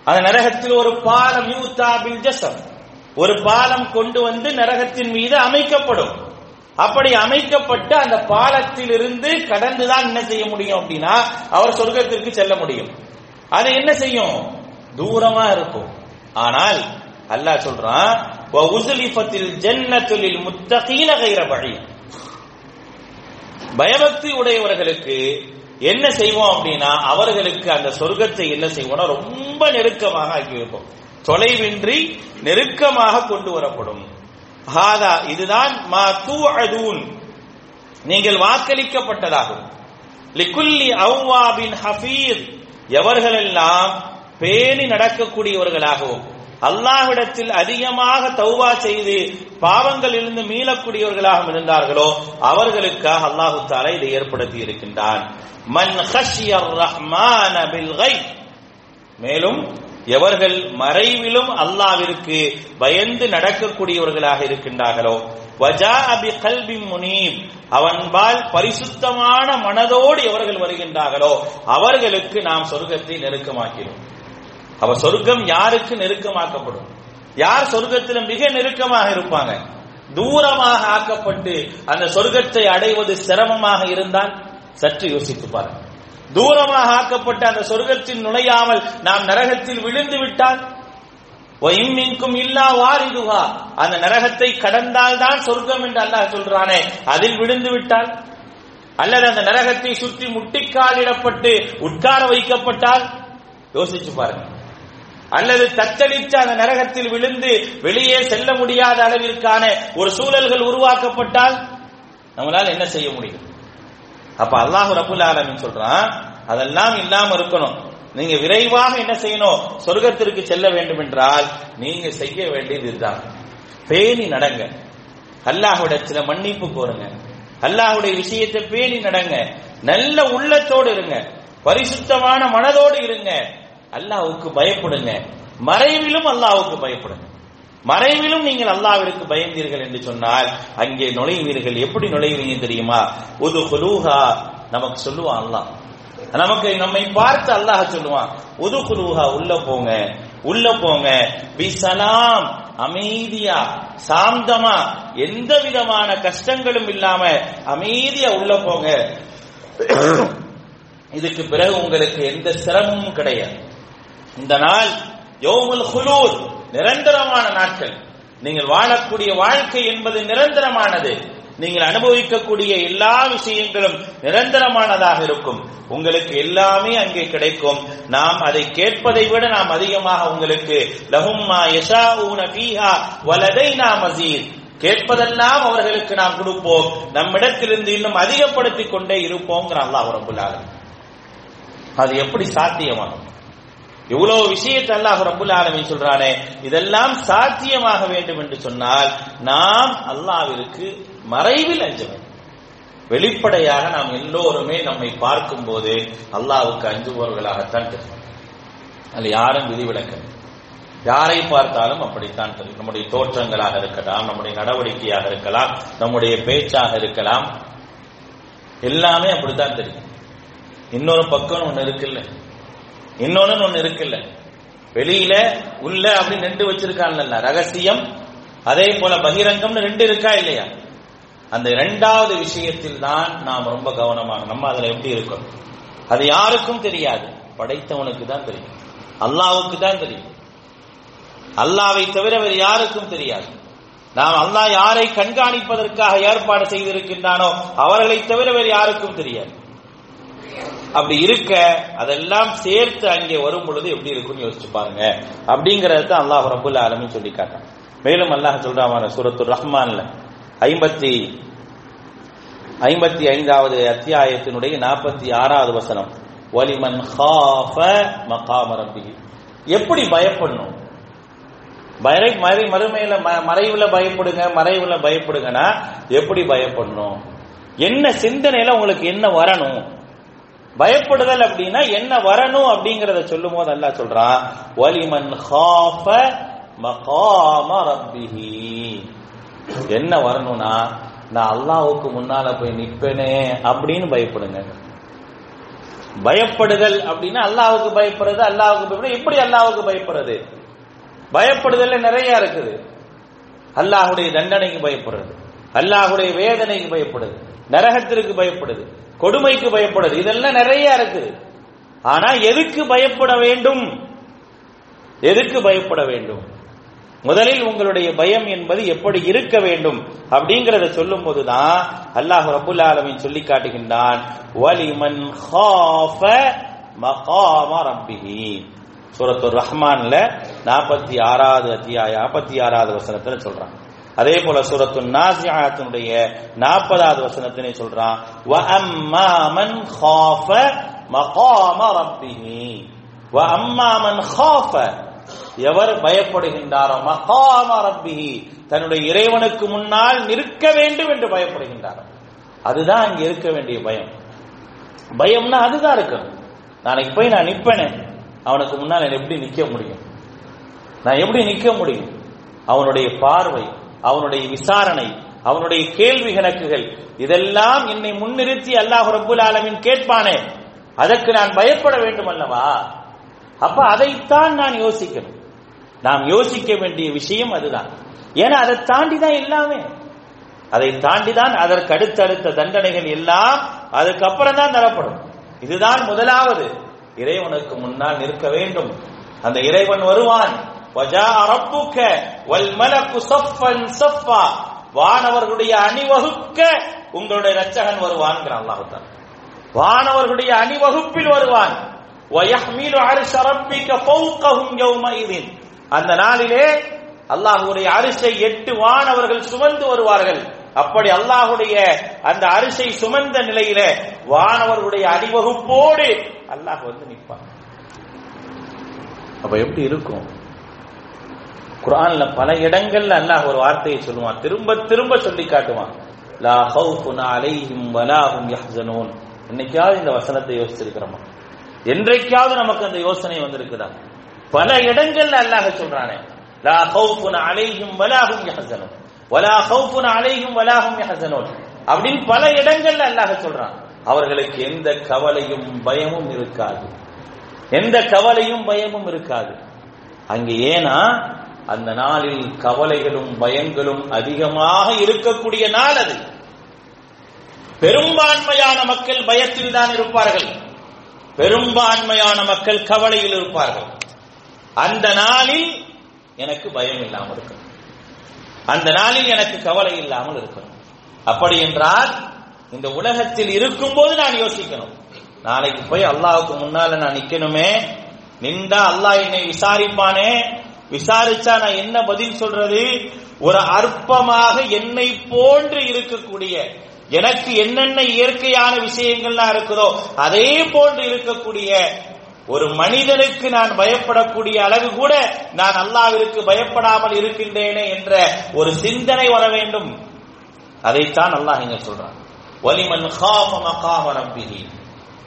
[0.03, 2.77] அந்த நரகத்தில் ஒரு பாலம் யூத்தாபில் ஜசம்
[3.15, 6.27] ஒரு பாலம் கொண்டு வந்து நரகத்தின் மீது அமைக்கப்படும்.
[6.75, 11.15] அப்படி அமைக்கப்பட்டு அந்த பாலத்தில் இருந்து கடந்துதான் என்ன செய்ய முடியும் அப்படின்னா
[11.49, 12.89] அவர் சொர்க்கத்திற்கு செல்ல முடியும்.
[13.49, 14.58] அது என்ன செய்யும்?
[14.99, 15.89] தூரமா இருக்கும்.
[16.45, 16.81] ஆனால்
[17.35, 18.13] அல்லாஹ் சொல்றான்
[18.75, 21.73] உசுலிஃபத்தில் ஜன்னத்துலில் முத்தகீன கைர வழி
[23.79, 25.17] பயபக்தி உடையவர்களுக்கு
[25.91, 30.87] என்ன செய்வோம் அப்படின்னா அவர்களுக்கு அந்த சொர்க்கத்தை என்ன செய்வோம்னா ரொம்ப நெருக்கமாக ஆக்கி வைப்போம்
[31.27, 31.97] தொலைவின்றி
[32.47, 34.03] நெருக்கமாக கொண்டு வரப்படும்.
[34.75, 37.01] ஹாதா இதுதான் மா தூஅதூன்.
[38.09, 39.63] நீங்கள் வாக்களிக்கப்பட்டதாகும்.
[40.39, 42.43] லிக்குல்லி அவ்வாபின் ஹஃபீஸ்
[42.99, 43.91] எவர்களெல்லாம்
[44.39, 46.23] பேணி நடக்கக்கூடியவர்களாகவும்
[46.61, 49.17] அல்லாஹ்விடத்தில் அதிகமாக தௌவா செய்து
[49.61, 52.07] பாவங்களிலிருந்து மீளக்கூடியவர்களாகவும் இருந்தார்களோ
[52.39, 55.21] அவர்களுக்காக அல்லாஹு தாலா இதை ஏற்படுத்தி இருக்கின்றான்.
[55.67, 55.95] மன்
[56.79, 57.55] ரஹ்மான
[59.19, 59.59] மேலும்
[60.05, 62.37] எவர்கள் மறைவிலும் அல்லாவிற்கு
[62.77, 65.15] பயந்து நடக்கக்கூடியவர்களாக இருக்கின்றார்களோ
[65.59, 71.33] வஜா அபி கல்பி முனீப் அவன்பால் பரிசுத்தமான மனதோடு எவர்கள் வருகின்றார்களோ
[71.65, 73.99] அவர்களுக்கு நாம் சொர்க்கத்தை நெருக்கமாக்கிறோம்
[74.81, 76.87] அப்ப சொர்க்கம் யாருக்கு நெருக்கமாக்கப்படும்?
[77.35, 79.51] யார் சொர்க்கத்தில் மிக நெருக்கமாக இருப்பாங்க?
[80.15, 81.53] தூரமாக ஆக்கப்பட்டு
[81.85, 84.31] அந்த சொர்க்கத்தை அடைவது சிரமமாக இருந்தால்
[84.73, 85.79] சற்று யோசித்து பாருங்க
[86.33, 90.59] தூரமாக ஆக்கப்பட்ட அந்த சொர்க்கத்தில் நுழையாமல் நாம் நரகத்தில் விழுந்து விட்டால்
[91.61, 93.39] இம்மின்கும் இல்லா வாரிதுவா
[93.75, 96.79] அந்த நரகத்தை கடந்தால் தான் சொர்க்கம் என்று அல்லாஹ் சொல்றானே.
[97.05, 98.09] அதில் விழுந்து விட்டால்
[98.97, 103.03] அல்லது அந்த நரகத்தை சுற்றி முட்டிக்காலிடப்பட்டு உட்கார வைக்கப்பட்டால்
[103.73, 104.45] யோசிச்சு பாருங்க
[105.29, 111.77] அல்லது தத்தளித்து அந்த நரகத்தில் விழுந்து வெளியே செல்ல முடியாத அளவிற்கான ஒரு சூழல்கள் உருவாக்கப்பட்டால்
[112.35, 113.47] நம்மளால் என்ன செய்ய முடியும்?
[114.37, 117.87] அப்ப அல்லாஹு ரபுல் ஆலமின் சொல்றான் அதெல்லாம் இல்லாம இருக்கணும்.
[118.13, 119.59] நீங்க விரைவாக என்ன செய்யணும்?
[119.85, 121.45] சொர்க்கத்திற்கு செல்ல வேண்டும் என்றால்
[121.77, 123.23] நீங்க செய்ய வேண்டியது இதுதான்.
[123.87, 124.69] பேணி நடங்க.
[125.43, 127.11] அல்லாஹுடைய மன்னிப்பு கோருங்க.
[127.59, 129.59] அல்லாஹுடைய விஷயத்தை பேணி நடங்க.
[129.81, 131.31] நல்ல உள்ளத்தோடு இருங்க.
[131.63, 133.51] பரிசுத்தமான மனதோடு இருங்க.
[133.91, 135.11] அல்லாஹுக்கு பயப்படுங்க.
[135.59, 137.27] மறைவிலும் அல்லாஹுக்கு பயப்படுங்க.
[137.83, 141.75] மறைவிலும் நீங்கள் அல்லாவிற்கு பயந்தீர்கள் என்று சொன்னால் அங்கே நுழைவீர்கள்.
[141.75, 143.13] எப்படி நுழைவீங்க தெரியுமா?
[143.39, 144.37] உது குலூஹா
[144.71, 145.65] நமக்கு சொல்லுவான் அல்லாஹ்.
[146.31, 148.29] நமக்கு நம்மை பார்த்து அல்லாஹ் சொல்லுவான்.
[148.57, 150.15] உது குலூஹா உள்ள போங்க.
[150.43, 151.31] உள்ள போங்க.
[151.57, 154.77] பிசலாம் அமைதியா சாந்தமா
[155.15, 159.09] எந்த விதமான கஷ்டங்களும் இல்லாம அமைதியா உள்ள போங்க.
[161.11, 163.68] இதுக்கு பிறகு உங்களுக்கு எந்த சிரமமும் கிடையாது.
[164.39, 164.87] இந்த நாள்
[165.39, 166.35] யோமுல் ஹுலூர்
[166.71, 167.93] நிரந்தரமான நாட்கள்.
[168.41, 171.37] நீங்கள் வாழக்கூடிய வாழ்க்கை என்பது நிரந்தரமானது.
[171.57, 175.69] நீங்கள் அனுபவிக்கக்கூடிய எல்லா விஷயங்களும் நிரந்தரமானதாக இருக்கும்.
[175.87, 177.79] உங்களுக்கு எல்லாமே அங்கே கிடைக்கும்.
[178.07, 182.77] நாம் அதை கேட்பதை விட நாம் அதிகமாக உங்களுக்கு லஹும்மா யஷாஊன வலதை
[183.25, 187.11] வலதைனா மஸீத் கேட்பதெல்லாம் அவர்களுக்கு நாம் கொடுப்போம்.
[187.11, 190.59] நம்மிடத்திலிருந்து இன்னும் அதிகப்படுத்திக் கொண்டே இருப்போம் அல்லாஹ் ரபுல்
[191.95, 193.27] அது எப்படி சாத்தியமாகும்?
[194.09, 202.05] இவ்வளவு விஷயத்தை அல்லாஹ் ரபுல் ஆலமீன் சொல்றானே இதெல்லாம் சாத்தியமாக வேண்டும் என்று சொன்னால் நாம் அல்லாவிற்கு மறைவில் அஞ்ச
[202.05, 202.27] வேண்டும்.
[203.09, 205.93] வெளிப்படையாக நாம் எல்லோருமே நம்மை பார்க்கும் போது
[206.31, 208.17] அல்லாவுக்கு அஞ்சுபவர்களாகத்தான் தெரியும்.
[209.13, 210.37] அதில் யாரும் விதிவிலக்க
[211.03, 212.77] யாரை பார்த்தாலும் அப்படித்தான் தெரியும்.
[212.77, 217.61] நம்முடைய தோற்றங்களாக இருக்கலாம் நம்முடைய நடவடிக்கையாக இருக்கலாம் நம்முடைய பேச்சாக இருக்கலாம்.
[218.81, 220.07] எல்லாமே அப்படித்தான் தெரியும்.
[220.91, 222.47] இன்னொரு பக்கம் ஒன்று இருக்குல்ல?
[223.19, 224.17] இன்னொன்னு ஒண்ணு இருக்குல்ல.
[224.93, 225.33] வெளியில
[225.81, 227.41] உள்ள அப்படி ரெண்டு வச்சிருக்காங்கல்ல.
[227.41, 228.01] ரகசியம்
[228.63, 230.65] அதே போல பகிரங்கம்னு ரெண்டு இருக்கா இல்லையா?
[231.49, 235.45] அந்த இரண்டாவது விஷயத்தில் தான் நாம் ரொம்ப கவனமாக நம்ம அதுல எப்படி இருக்கோம்
[236.09, 237.27] அது யாருக்கும் தெரியாது.
[237.57, 238.75] படைத்தவனுக்கு தான் தெரியும்.
[239.21, 240.27] அல்லாவுக்கு தான் தெரியும்.
[241.55, 243.47] அல்லாவை தவிர வேறு யாருக்கும் தெரியாது.
[244.15, 249.51] நாம் அல்லாஹ் யாரை கண்காணிப்பதற்காக ஏற்பாடு செய்திருக்கின்றானோ அவர்களை தவிர வேறு யாருக்கும் தெரியாது.
[250.93, 255.19] அப்படி இருக்க அதெல்லாம் சேர்த்து அங்கே வரும் பொழுது எப்படி இருக்கும்னு யோசிச்சு பாருங்க.
[255.47, 257.61] அப்படிங்கறத அல்லாஹ் ரபுல்ல ஆலமின்னு சொல்லி காட்டான்
[258.03, 260.13] மேலும் அல்லாஹ் சொல்றான் சூரத்து ரஹ்மான்ல.
[260.59, 261.39] ஐம்பத்தி
[262.81, 266.11] ஐம்பத்தி ஐந்தாவது அத்தியாயத்தினுடைய நாற்பத்தி ஆறாவது வசனம்.
[266.53, 269.15] வலிமன் ஹாஃப மகாம ரப்பிஹி.
[269.65, 270.77] எப்படி பயப்படணும்?
[271.99, 277.17] மறை மறை மறுமையில ம- மறைவுல பயப்படுங்க மறைவுல பயப்படுங்கன்னா எப்படி பயப்படணும்?
[277.75, 279.98] என்ன சிந்தனையில உங்களுக்கு என்ன வரணும்?
[280.77, 284.41] பயப்படுதல் அப்படின்னா என்ன வரணும் அப்படிங்கறத சொல்லும் போது அல்லா சொல்றான்
[284.75, 286.33] வலிமன் ஹாஃப
[286.81, 289.09] மகாம ரப்பிஹி.
[289.87, 290.99] என்ன வரணும்னா
[291.31, 294.63] நான் அல்லாவுக்கு முன்னால போய் நிப்பேனே அப்படின்னு பயப்படுங்க.
[296.23, 299.11] பயப்படுதல் அப்படின்னா அல்லாவுக்கு பயப்படுறது அல்லாவுக்கு பயப்படுறது.
[299.11, 300.45] எப்படி அல்லாவுக்கு பயப்படுறது?
[301.33, 302.97] பயப்படுதல் நிறைய இருக்குது.
[303.75, 305.33] அல்லாஹுடைய தண்டனைக்கு பயப்படுறது.
[305.73, 307.37] அல்லாஹுடைய வேதனைக்கு பயப்படுது.
[307.71, 309.07] நரகத்திற்கு பயப்படுது.
[309.19, 310.13] கொடுமைக்கு பயப்படுது.
[310.13, 311.47] இதெல்லாம் நிறைய இருக்குது
[312.01, 314.09] ஆனா எதுக்கு பயப்பட வேண்டும்?
[315.21, 316.57] எதுக்கு பயப்பட வேண்டும்?
[317.23, 319.99] முதலில் உங்களுடைய பயம் என்பது எப்படி இருக்க வேண்டும்?
[320.31, 324.19] அப்படிங்கறத சொல்லும் போதுதான் அல்லாஹ் ரபுல் ஆலமின் சொல்லி காட்டுகின்றான்.
[324.55, 326.21] வலிமன் ஹாஃப
[327.01, 328.65] மகாம ரப்பிஹி.
[329.19, 333.75] சூரத்து ரஹ்மான்ல நாற்பத்தி ஆறாவது அத்தியாய நாற்பத்தி ஆறாவது வசனத்துல சொல்றான்.
[334.19, 336.11] அதே போல சூரத்து நாசியாத்தினுடைய
[336.59, 340.49] நாற்பதாவது வசனத்தினை சொல்றான் வ அம்மாமன் ஹாஃப
[341.13, 342.65] மகாம ரப்பிஹி.
[343.33, 344.73] வ அம்மாமன் ஹாஃப
[345.57, 348.31] எவர் பயப்படுகின்றாரோ மகாம ரப்பிஹி
[348.67, 352.03] தன்னுடைய இறைவனுக்கு முன்னால் நிற்க வேண்டும் என்று பயப்படுகின்றாரோ.
[352.63, 354.11] அதுதான் அங்க இருக்க வேண்டிய பயம்.
[355.17, 356.37] பயம்னா அதுதான் இருக்கணும்.
[356.83, 357.87] நாளைக்கு போய் நான் நிற்பேனே
[358.43, 360.01] அவனுக்கு முன்னால் எப்படி நிற்க முடியும்?
[361.03, 362.09] நான் எப்படி நிற்க முடியும்?
[362.65, 363.65] அவனுடைய பார்வை
[364.01, 370.57] அவனுடைய விசாரணை அவனுடைய கேள்வி கணக்குகள் இதெல்லாம் என்னை முன்னிறுத்தி அல்லாஹ் ரபுல் ஆலமின் கேட்பானே.
[370.95, 372.93] அதற்கு நான் பயப்பட வேண்டும் அல்லவா?
[373.59, 375.37] அப்ப அதைத்தான் நான் யோசிக்கணும்.
[376.01, 377.87] நாம் யோசிக்க வேண்டிய விஷயம் அதுதான்.
[378.33, 379.77] ஏன்னா அதை தாண்டி தான் எல்லாமே.
[380.69, 385.19] அதை தாண்டி தான் அதற்கு அடுத்தடுத்த தண்டனைகள் எல்லாம் அதுக்கப்புறம் தான் தரப்படும்.
[385.59, 386.71] இதுதான் முதலாவது.
[387.15, 388.93] இறைவனுக்கு முன்னால் நிற்க வேண்டும்.
[389.41, 390.77] அந்த இறைவன் வருவான்.
[390.99, 391.97] வஜா ரப்புக்க
[392.51, 393.85] வல் மலக்கு சஃபன்
[394.97, 396.59] வானவர்களுடைய அணிவகுக்க
[397.17, 399.05] உங்களுடைய ரச்சகன் வருவான்ங்கிறான் அல்லாஹுத்தான்
[399.79, 401.73] வானவர்களுடைய அணிவகுப்பில் வருவான்.
[402.35, 405.49] வயஹ்மீலு அரிஷ ரப்பிக்க ஃபௌகஹும் யௌமஇதின்.
[405.89, 406.65] அந்த நாளிலே
[407.33, 410.41] அல்லாஹுடைய அரிசை எட்டு வானவர்கள் சுமந்து வருவார்கள்.
[410.73, 411.75] அப்படி அல்லாஹுடைய
[412.29, 413.79] அந்த அரிசை சுமந்த நிலையில
[414.33, 416.09] வானவர்களுடைய அடிவகுப்போடு
[416.55, 417.45] அல்லாஹ் வந்து நிற்பான்.
[419.43, 420.25] அப்ப எப்படி இருக்கும்?
[421.85, 424.39] குரான்ல பல இடங்கள்ல அல்லாஹ் ஒரு வார்த்தையை சொல்லுவான்.
[424.39, 425.91] திரும்ப திரும்ப சொல்லி காட்டுவான்.
[426.39, 429.09] லா ஹவுஃபுன் அலைஹிம் வலா ஹும்
[429.49, 431.19] என்னைக்காவது இந்த வசனத்தை யோசிச்சிருக்கிறோமா?
[431.83, 433.87] என்றைக்காவது நமக்கு அந்த யோசனை வந்திருக்குதா?
[434.51, 436.17] பல இடங்கள்ல அல்லாஹ் சொல்றானே.
[436.63, 438.89] லா ஹவுஃபுன் அலைஹிம் வலா ஹும்
[439.29, 441.45] வலா ஹவுஃபுன் அலைஹிம் வலா ஹும்
[441.87, 443.73] அப்படின்னு பல இடங்கள்ல அல்லாஹ் சொல்றான்.
[444.05, 446.85] அவர்களுக்கு எந்த கவலையும் பயமும் இருக்காது.
[447.69, 449.55] எந்த கவலையும் பயமும் இருக்காது.
[450.27, 450.97] அங்கே ஏன்னா
[451.69, 456.15] அந்த நாளில் கவலைகளும் பயங்களும் அதிகமாக இருக்கக்கூடிய நாள் அது.
[457.79, 460.47] பெரும்பான்மையான மக்கள் பயத்தில் தான் இருப்பார்கள்.
[461.35, 463.89] பெரும்பான்மையான மக்கள் கவலையில் இருப்பார்கள்.
[464.73, 465.85] அந்த நாளில்
[466.35, 467.67] எனக்கு பயம் இல்லாமல் இருக்கணும்.
[468.65, 470.77] அந்த நாளில் எனக்கு கவலை இல்லாமல் இருக்கணும்.
[471.25, 472.11] அப்படி என்றால்
[472.71, 474.95] இந்த உலகத்தில் இருக்கும்போது நான் யோசிக்கணும்.
[475.43, 477.69] நாளைக்கு போய் அல்லாவுக்கு முன்னால நான் நிக்கணுமே.
[478.41, 480.31] நின்றா அல்லாஹ் என்னை விசாரிப்பானே.
[480.91, 483.11] விசாரிச்சா நான் என்ன பதில் சொல்றது?
[483.39, 486.55] ஒரு அற்பமாக என்னை போன்று இருக்கக்கூடிய
[487.09, 491.77] எனக்கு என்னென்ன இயற்கையான விஷயங்கள்லாம் இருக்குதோ அதே போன்று இருக்கக்கூடிய
[492.47, 495.13] ஒரு மனிதனுக்கு நான் பயப்படக்கூடிய அளவு கூட
[495.53, 500.07] நான் அல்லாவிற்கு பயப்படாமல் இருக்கின்றேனே என்ற ஒரு சிந்தனை வர வேண்டும்.
[500.81, 502.17] அதைத்தான் அல்லாஹ் இங்க சொல்றான்.
[502.63, 503.11] வலிமன்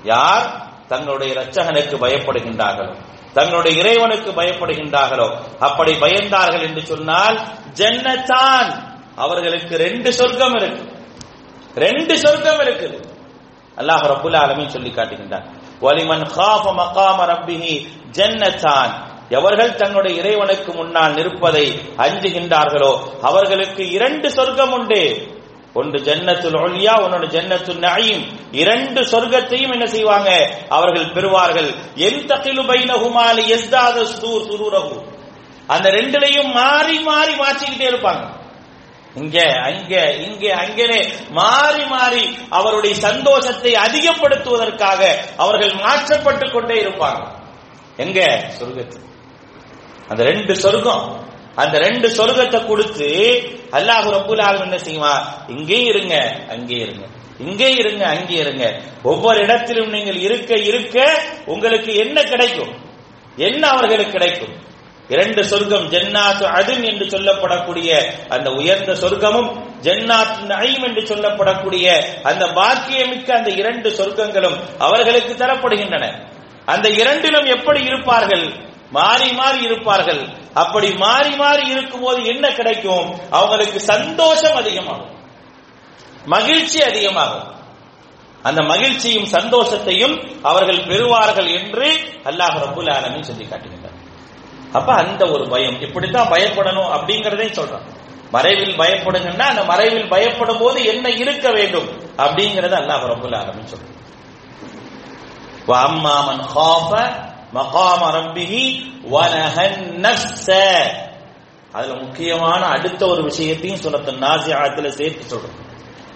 [0.05, 2.95] யார் தங்களுடைய இரட்சகனுக்கு பயப்படுகின்றார்களோ
[3.35, 5.37] தங்களுடைய இறைவனுக்கு பயப்படுகின்றார்களோ?
[5.61, 7.39] அப்படி பயந்தார்கள் என்று சொன்னால்
[7.75, 8.69] ஜன்னத்தான்
[9.17, 10.85] அவர்களுக்கு ரெண்டு சொர்க்கம் இருக்கு.
[11.75, 12.99] ரெண்டு சொர்க்கம் இருக்குது
[13.77, 15.47] அல்லாஹ் ரப்புல் ஆலமீன் சொல்லி காட்டுகின்றார்
[15.81, 17.75] வலிமன் காஃப மகாம ரப்பிஹி
[18.11, 18.93] ஜன்னத்தான்.
[19.29, 21.67] எவர்கள் தங்களுடைய இறைவனுக்கு முன்னால் நிற்பதை
[21.97, 22.93] அஞ்சுகின்றார்களோ
[23.23, 25.03] அவர்களுக்கு இரண்டு சொர்க்கம் உண்டு.
[25.75, 28.25] ஒன்று ஜன்னத்துல் ஒல்லியா ஒன்னொன்று ஜன்னத்துல் நயீம்.
[28.53, 30.31] இரண்டு சொர்க்கத்தையும் என்ன செய்வாங்க?
[30.69, 31.71] அவர்கள் பெறுவார்கள்.
[31.95, 34.99] என் தகிலு பைனஹுமாலி எஸ்தாத சுதூர் சுரூரகு
[35.67, 38.25] அந்த ரெண்டுலையும் மாறி மாறி மாற்றிக்கிட்டே இருப்பாங்க.
[39.15, 45.01] இங்க அங்க இங்க அங்கே மாறி மாறி அவருடைய சந்தோஷத்தை அதிகப்படுத்துவதற்காக
[45.37, 47.23] அவர்கள் மாற்றப்பட்டு கொண்டே இருப்பாங்க.
[47.97, 48.21] எங்க?
[48.61, 48.99] சொர்க்கத்து
[50.09, 51.21] அந்த ரெண்டு சொர்க்கம்.
[51.55, 53.11] அந்த ரெண்டு சொர்க்கத்தை கொடுத்து
[53.73, 55.45] அல்லாஹ் ரப்புல் ஆலம் என்ன செய்வான்?
[55.49, 57.07] இங்கே இருங்க அங்கே இருங்க.
[57.39, 58.81] இங்கே இருங்க அங்கே இருங்க.
[59.03, 62.73] ஒவ்வொரு இடத்திலும் நீங்கள் இருக்க இருக்க உங்களுக்கு என்ன கிடைக்கும்?
[63.37, 64.71] என்ன அவர்களுக்கு கிடைக்கும்?
[65.09, 67.91] இரண்டு சொர்க்கம் ஜன்னாத் அதின் என்று சொல்லப்படக்கூடிய
[68.29, 71.87] அந்த உயர்ந்த சொர்க்கமும் ஜன்னாத் நயம் என்று சொல்லப்படக்கூடிய
[72.23, 76.31] அந்த பாக்கியமிக்க அந்த இரண்டு சொர்க்கங்களும் அவர்களுக்கு தரப்படுகின்றன.
[76.65, 78.71] அந்த இரண்டிலும் எப்படி இருப்பார்கள்?
[78.93, 80.23] மாறி மாறி இருப்பார்கள்.
[80.55, 83.09] அப்படி மாறி மாறி இருக்கும்போது என்ன கிடைக்கும்?
[83.31, 85.17] அவங்களுக்கு சந்தோஷம் அதிகமாகும்.
[86.27, 87.49] மகிழ்ச்சி அதிகமாகும்.
[88.43, 91.89] அந்த மகிழ்ச்சியும் சந்தோஷத்தையும் அவர்கள் பெறுவார்கள் என்று
[92.25, 93.99] அல்லாஹ் ரபுல் ஆலமின் சொல்லி காட்டுகின்றார்
[94.73, 95.81] அப்ப அந்த ஒரு பயம்.
[95.81, 97.87] இப்படித்தான் பயப்படணும் அப்படிங்கறதே சொல்றான்.
[98.31, 103.99] மறைவில் பயப்படுங்கன்னா அந்த மறைவில் பயப்படும் போது என்ன இருக்க வேண்டும் அப்படிங்கறத அல்லாஹ் ரபுல் ஆலமின் சொல்றான்.
[107.55, 108.65] மகாம ரப்பிஹி
[109.13, 110.49] வனஹன் நஃப்ஸ.
[111.73, 115.55] அதுல முக்கியமான அடுத்த ஒரு விஷயத்தையும் சொல்றது நாசியாத்துல சேர்த்து சொல்றது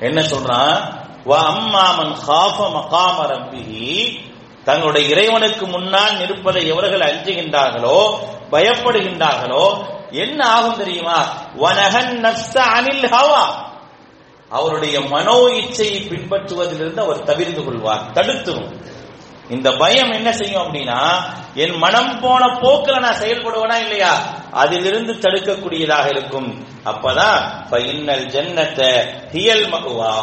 [0.00, 0.78] என்ன சொல்றான்?
[1.26, 4.18] வ அம்மாமன் ஹாஃப மகாம ரப்பிஹி.
[4.64, 8.18] தங்களுடைய இறைவனுக்கு முன்னால் நிற்பதை எவர்கள் அஞ்சுகின்றார்களோ
[8.50, 11.18] பயப்படுகின்றார்களோ என்ன ஆகும் தெரியுமா?
[11.58, 13.64] வனஹன் நஃப்ஸ அனில் ஹவா.
[14.48, 18.70] அவருடைய மனோ இச்சையை பின்பற்றுவதிலிருந்து அவர் தவிர்ந்து கொள்வார் தடுத்துரும்.
[19.50, 21.22] இந்த பயம் என்ன செய்யும் அப்படின்னா
[21.54, 24.18] என் மனம் போன போக்கில் நான் செயல்படுவேனா இல்லையா?
[24.50, 26.66] அதிலிருந்து தடுக்கக்கூடியதாக இருக்கும்.
[26.84, 28.90] அப்பதான் இன்னல் ஜன்னத்தை
[29.32, 30.14] ஹியல் மகுவா.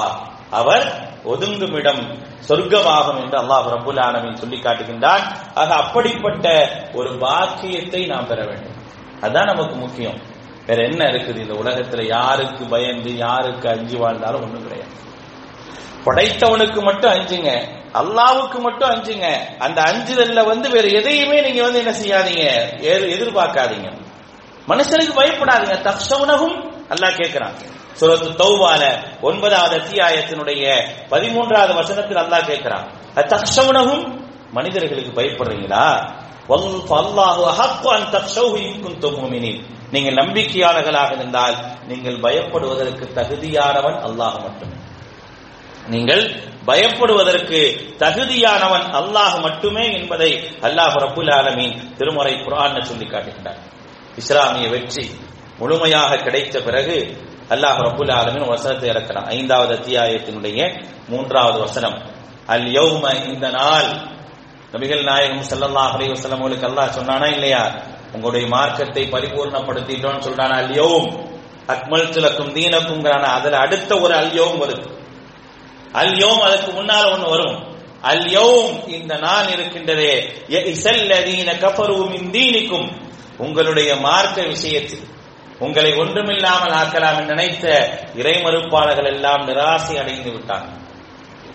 [0.50, 2.18] அவர் ஒதுங்குமிடம்
[2.50, 5.22] சொர்க்கமாகும் என்று அல்லாஹ் ரபுல் ஆலமின் சொல்லி காட்டுகின்றான்.
[5.56, 8.82] ஆக அப்படிப்பட்ட ஒரு பாக்கியத்தை நாம் பெற வேண்டும்.
[9.22, 10.22] அதான் நமக்கு முக்கியம்.
[10.66, 11.38] வேற என்ன இருக்குது?
[11.38, 14.92] இந்த உலகத்துல யாருக்கு பயந்து யாருக்கு அஞ்சு வாழ்ந்தாலும் ஒண்ணும் கிடையாது.
[16.06, 17.82] படைத்தவனுக்கு மட்டும் அஞ்சுங்க.
[17.93, 19.27] அல்லாவுக்கு மட்டும் அஞ்சுங்க.
[19.60, 22.45] அந்த அஞ்சுதல்ல வந்து வேற எதையுமே நீங்க வந்து என்ன செய்யாதீங்க.
[23.15, 23.89] எதிர்பார்க்காதீங்க.
[24.67, 25.77] மனுஷனுக்கு பயப்படாதீங்க.
[25.89, 26.58] தக்ஷவுனகும்
[26.89, 27.56] அல்லாஹ் கேட்கிறான்
[27.99, 28.84] சுரத்து தௌவால
[29.21, 30.63] ஒன்பதாவது அத்தியாயத்தினுடைய
[31.10, 36.12] பதிமூன்றாவது வசனத்தில் அல்லாஹ் கேட்கிறான் தக்ஷவுனகும் மனிதர்களுக்கு பயப்படுறீங்களா?
[39.91, 41.56] நீங்கள் நம்பிக்கையாளர்களாக இருந்தால்
[41.88, 44.75] நீங்கள் பயப்படுவதற்கு தகுதியானவன் அல்லாஹ் மட்டுமே.
[45.88, 53.60] நீங்கள் பயப்படுவதற்கு தகுதியானவன் அல்லாஹ் மட்டுமே என்பதை அல்லாஹ் ரபுல் ஆலமீன் திருமுறை குரான் சொல்லி காட்டுகின்றார்.
[54.17, 55.12] இஸ்லாமிய வெற்றி
[55.60, 57.17] முழுமையாக கிடைத்த பிறகு
[57.50, 60.60] அல்லாஹ் ரபுல் ஆலமின் வசனத்தை இறக்கிறான் ஐந்தாவது அத்தியாயத்தினுடைய
[61.08, 62.02] மூன்றாவது வசனம்.
[62.48, 63.89] அல் யௌம இந்த நாள்.
[64.72, 67.72] நபிகள் நாயகம் ஸல்லல்லாஹு அலி வஸல்லம் அல்லாஹ் சொன்னானா இல்லையா?
[68.13, 71.32] உங்களுடைய மார்க்கத்தை பரிபூர்ணப்படுத்திட்டோம்னு சொல்றானா அல்யோம்
[71.67, 75.02] அக்மல் அக்மல்து லக்கும் அதுல அடுத்த ஒரு அல்யோம் வருது.
[75.93, 77.71] அல் யௌம் அதுக்கு முன்னால ஒண்ணு வரும்.
[78.03, 80.13] அல்யோம் இந்த நான் இருக்கின்றதே.
[80.49, 82.32] இசல்லதீன கஃபரு மின்
[83.38, 85.08] உங்களுடைய மார்க்க விஷயத்தில்.
[85.60, 90.69] உங்களை ஒன்றுமில்லாமல் ஆக்கலாம் என்று நினைத்த இறைமறுப்பாளர்கள் எல்லாம் நிராசை அடைந்து விட்டாங்க.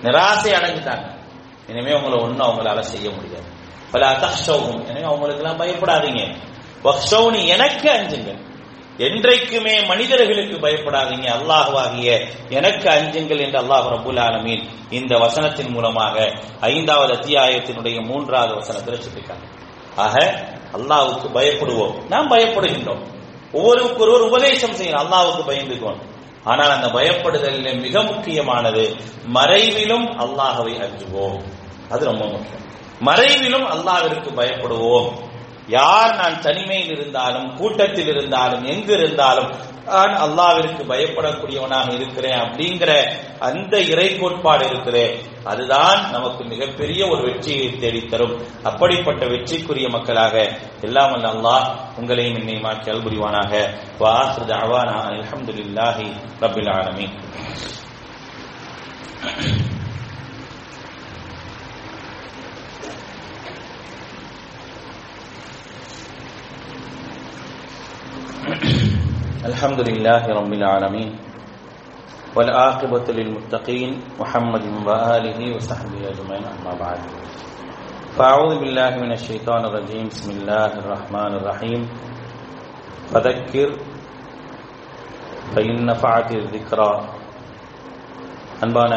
[0.03, 1.16] நிராசை அடைஞ்சிட்டாங்க.
[1.68, 3.44] இனிமே உங்களை ஒன்றும் அவங்களால செய்ய முடியாது.
[3.90, 8.48] பல அத்தஷவும் எனவே அவங்களுக்கு எல்லாம் பயப்படாதீங்க எனக்கு அஞ்சுங்கள்.
[8.99, 11.27] என்றைக்குமே மனிதர்களுக்கு பயப்படாதீங்க.
[11.29, 19.47] அல்லாஹ்வாகிய எனக்கு அஞ்சுங்கள் என்று அல்லாஹ் ரபுல் ஆலமீன் இந்த வசனத்தின் மூலமாக ஐந்தாவது அத்தியாயத்தினுடைய மூன்றாவது வசனத்தில் சுட்டிக்காங்க
[19.97, 22.07] ஆக அல்லாவுக்கு பயப்படுவோம்.
[22.09, 23.03] நாம் பயப்படுகின்றோம்.
[23.53, 25.03] ஒவ்வொருக்கு ஒருவர் உபதேசம் செய்யணும்.
[25.05, 26.01] அல்லாவுக்கு பயந்துக்கோம்
[26.45, 28.97] ஆனால் அந்த பயப்படுதலில் மிக முக்கியமானது
[29.35, 31.43] மறைவிலும் அல்லாஹவை அஞ்சுவோம்.
[31.91, 32.67] அது ரொம்ப முக்கியம்.
[33.01, 35.09] மறைவிலும் அல்லாவிற்கு பயப்படுவோம்.
[35.69, 39.51] யார் நான் தனிமையில் இருந்தாலும் கூட்டத்தில் இருந்தாலும் எங்கு இருந்தாலும்
[39.87, 42.91] நான் அல்லாவிற்கு பயப்படக்கூடியவனாக இருக்கிறேன் அப்படிங்கிற
[43.39, 48.35] அந்த இறை கோட்பாடு இருக்கிறேன் அதுதான் நமக்கு மிகப்பெரிய ஒரு வெற்றியை தேடித்தரும்.
[48.63, 50.35] அப்படிப்பட்ட வெற்றிக்குரிய மக்களாக
[50.81, 51.67] எல்லாம் அல்லாஹ்
[51.99, 53.53] உங்களையும் என்னை மாற்றி அல்புரிவானாக
[53.99, 56.07] வாஹர் அவானா அல்ஹம்துலில்லாஹி
[56.41, 56.73] ரபில்
[69.44, 71.10] الحمد لله رب العالمين
[72.36, 73.89] والعاقبة للمتقين
[74.20, 77.00] محمد وآله وصحبه أجمعين أما بعد
[78.18, 81.82] فأعوذ بالله من الشيطان الرجيم بسم الله الرحمن الرحيم
[83.12, 83.70] فذكر
[85.54, 86.92] فإن نفعت الذكرى
[88.63, 88.94] அன்பான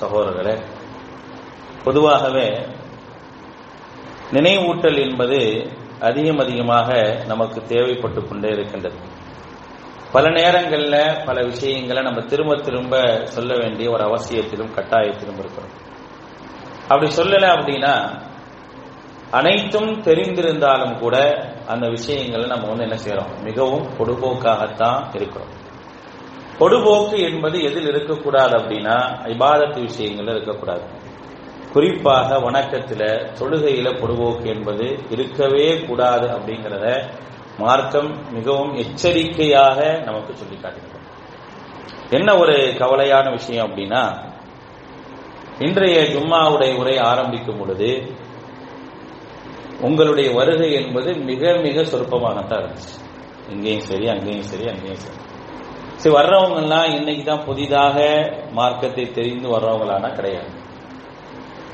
[0.00, 0.54] சகோதரர்களே
[1.84, 2.48] பொதுவாகவே
[4.36, 5.38] நினைவூட்டல் என்பது
[5.99, 8.95] அதிகம் அதிகமாக நமக்கு தேவைப்பட்டு கொண்டே இருக்கின்றது.
[10.11, 15.85] பல நேரங்களில் பல விஷயங்களை நம்ம திரும்ப திரும்ப சொல்ல வேண்டிய ஒரு அவசியத்திலும் கட்டாயத்திலும் இருக்கிறோம்.
[16.81, 18.25] அப்படி சொல்லலை அப்படின்னா
[19.31, 21.35] அனைத்தும் தெரிந்திருந்தாலும் கூட
[21.67, 23.43] அந்த விஷயங்களை நம்ம வந்து என்ன செய்யறோம்?
[23.43, 25.65] மிகவும் பொடுபோக்காகத்தான் இருக்கிறோம்.
[26.59, 31.05] பொடுபோக்கு என்பது எதில் இருக்கக்கூடாது அப்படின்னா இபாதத்து விஷயங்கள்ல இருக்கக்கூடாது.
[31.73, 37.03] குறிப்பாக வணக்கத்தில் தொழுகையில பொடுபோக்கு என்பது இருக்கவே கூடாது அப்படிங்கிறத
[37.57, 41.05] மார்க்கம் மிகவும் எச்சரிக்கையாக நமக்கு சொல்லி காட்டுகிறது
[42.09, 44.03] என்ன ஒரு கவலையான விஷயம் அப்படின்னா
[45.59, 48.15] இன்றைய ஜும்மாவுடைய உரை ஆரம்பிக்கும் பொழுது
[49.81, 52.95] உங்களுடைய வருகை என்பது மிக மிக சொற்பமானதான் இருந்துச்சு.
[53.49, 55.17] இங்கேயும் சரி அங்கேயும் சரி அங்கேயும் சரி.
[55.95, 57.97] சரி வர்றவங்கெல்லாம் இன்னைக்கு தான் புதிதாக
[58.51, 60.56] மார்க்கத்தை தெரிந்து வர்றவங்களானா கிடையாது.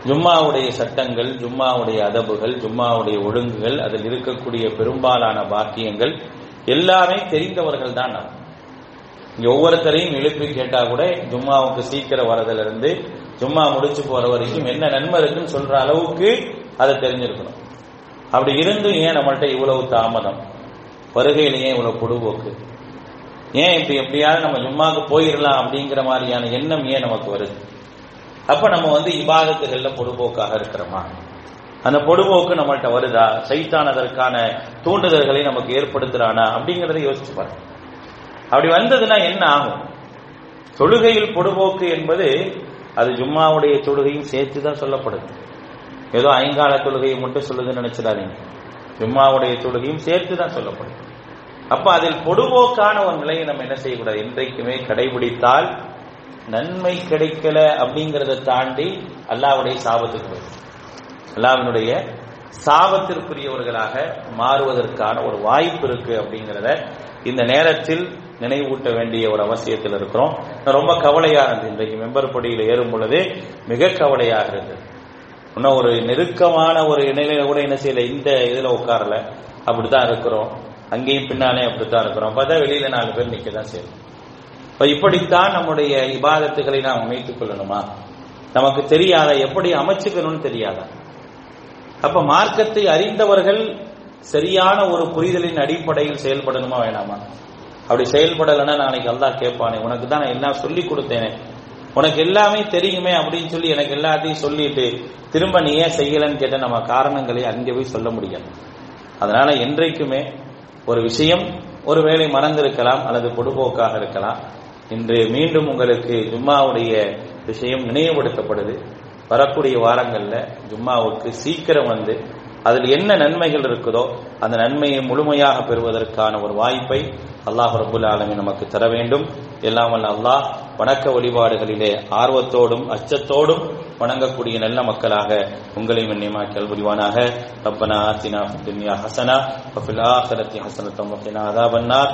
[0.06, 6.22] ஜும்மாவுடைய சட்டங்கள் ஜும்மாவுடைய அதபுகள் ஜும்மாவுடைய ஒழுங்குகள் அதில் இருக்கக்கூடிய பெரும்பாலான பாக்கியங்கள்
[6.66, 8.32] எல்லாமே தெரிந்தவர்கள் தான் நாம்.
[9.38, 12.89] இங்க ஒவ்வொருத்தரையும் எழுப்பி கேட்டா கூட ஜும்மாவுக்கு சீக்கிரம் வரதுல இருந்து
[13.39, 17.60] ஜும்மா முடிச்சு போற வரைக்கும் என்ன நன்மை இருக்குன்னு சொல்ற அளவுக்கு அதை தெரிஞ்சிருக்கணும்.
[18.32, 20.39] அப்படி இருந்தும் ஏன் நம்மள்கிட்ட இவ்வளவு தாமதம்?
[21.16, 22.52] வருகையில ஏன் இவ்வளவு பொடுபோக்கு?
[23.54, 27.72] ஏன் இப்ப எப்படியாவது நம்ம ஜும்மாவுக்கு போயிடலாம் அப்படிங்கிற மாதிரியான எண்ணம் ஏன் நமக்கு வருது?
[28.47, 31.01] அப்ப நம்ம வந்து இபாதத்துகள்ல பொடுபோக்காக இருக்கிறோமா?
[31.84, 33.41] அந்த பொடுபோக்கு நம்மள்கிட்ட வருதா?
[33.41, 36.45] சைத்தான் அதற்கான தூண்டுதல்களை நமக்கு ஏற்படுத்துறானா?
[36.58, 37.58] அப்படிங்கறத யோசிச்சு பாருங்க.
[38.43, 39.89] அப்படி வந்ததுன்னா என்ன ஆகும்?
[40.77, 42.58] தொழுகையில் பொடுபோக்கு என்பது
[42.95, 45.29] அது ஜும்மாவுடைய தொழுகையும் சேர்த்து தான் சொல்லப்படுது.
[46.12, 48.38] ஏதோ ஐங்கால தொழுகையை மட்டும் சொல்லுதுன்னு நினைச்சிடாதீங்க.
[48.99, 51.12] ஜும்மாவுடைய தொழுகையும் சேர்த்து தான் சொல்லப்படுது.
[51.69, 54.25] அப்ப அதில் பொடுபோக்கான ஒரு நிலையை நம்ம என்ன செய்யக்கூடாது?
[54.25, 55.91] என்றைக்குமே கடைபிடித்தால்
[56.49, 60.62] நன்மை கிடைக்கல அப்படிங்கறத தாண்டி அல்லாவுடைய சாபத்துக்கு போயிடும்
[61.36, 62.21] அல்லாவினுடைய
[62.65, 66.91] சாபத்திற்குரியவர்களாக மாறுவதற்கான ஒரு வாய்ப்பு இருக்கு அப்படிங்கிறத
[67.23, 70.43] இந்த நேரத்தில் நினைவூட்ட வேண்டிய ஒரு அவசியத்தில் இருக்கிறோம்.
[70.65, 74.82] ரொம்ப கவலையா இருந்தது இன்றைக்கு மெம்பர் படியில் ஏறும் பொழுது மிக கவலையாக இருந்தது.
[75.56, 79.34] இன்னும் ஒரு நெருக்கமான ஒரு இணையில கூட என்ன செய்யல இந்த இதுல உட்காரல.
[79.65, 80.58] அப்படித்தான் இருக்கிறோம்.
[80.89, 82.38] அங்கேயும் பின்னாலே அப்படித்தான் இருக்கிறோம்.
[82.38, 84.12] பார்த்தா வெளியில நாலு பேர் நிக்க தான் செய்யணும்.
[84.74, 87.84] இப்ப இப்படித்தான் நம்முடைய இபாதத்துகளை நாம் அமைத்துக் கொள்ளணுமா?
[88.54, 90.88] நமக்கு தெரியாத எப்படி அமைச்சுக்கணும்னு தெரியாத.
[92.02, 93.88] அப்ப மார்க்கத்தை அறிந்தவர்கள்
[94.20, 97.18] சரியான ஒரு புரிதலின் அடிப்படையில் செயல்படணுமா வேணாமா?
[97.82, 101.38] அப்படி செயல்படலைன்னா நாளைக்கு அல்லா கேட்பானே உனக்கு தான் நான் எல்லாம் சொல்லி கொடுத்தேனே.
[101.94, 107.46] உனக்கு எல்லாமே தெரியுமே அப்படின்னு சொல்லி எனக்கு எல்லாத்தையும் சொல்லிட்டு திரும்ப நீ ஏன் செய்யலன்னு கேட்ட நம்ம காரணங்களை
[107.46, 108.44] அங்கே போய் சொல்ல முடியாது.
[109.20, 110.34] அதனால என்றைக்குமே
[110.86, 114.62] ஒரு விஷயம் ஒருவேளை மறந்திருக்கலாம் அல்லது பொடுபோக்காக இருக்கலாம்.
[114.89, 116.93] இன்று மீண்டும் உங்களுக்கு ஜும்மாவுடைய
[117.46, 118.76] விஷயம் நினைவுபடுத்தப்படுது.
[119.30, 122.15] வரக்கூடிய வாரங்களில் ஜும்மாவுக்கு சீக்கிரம் வந்து
[122.63, 124.04] அதில் என்ன நன்மைகள் இருக்குதோ
[124.39, 127.00] அந்த நன்மையை முழுமையாக பெறுவதற்கான ஒரு வாய்ப்பை
[127.50, 129.26] அல்லாஹ் ரபுல் ஆலமி நமக்கு தர வேண்டும்.
[129.62, 130.46] எல்லாம் அல்லாஹ்
[130.78, 133.63] வணக்க வழிபாடுகளிலே ஆர்வத்தோடும் அச்சத்தோடும்
[134.00, 135.32] வணங்கக்கூடிய நல்ல மக்களாக
[135.76, 137.17] உங்களையும் எண்ணியமாக்கல் புரிவானாக
[137.65, 139.36] ரப்பனா ஆத்தினா துன்யா ஹசனா
[140.65, 142.12] ஹசனத்தம் வஃகினா அதாபன்னார்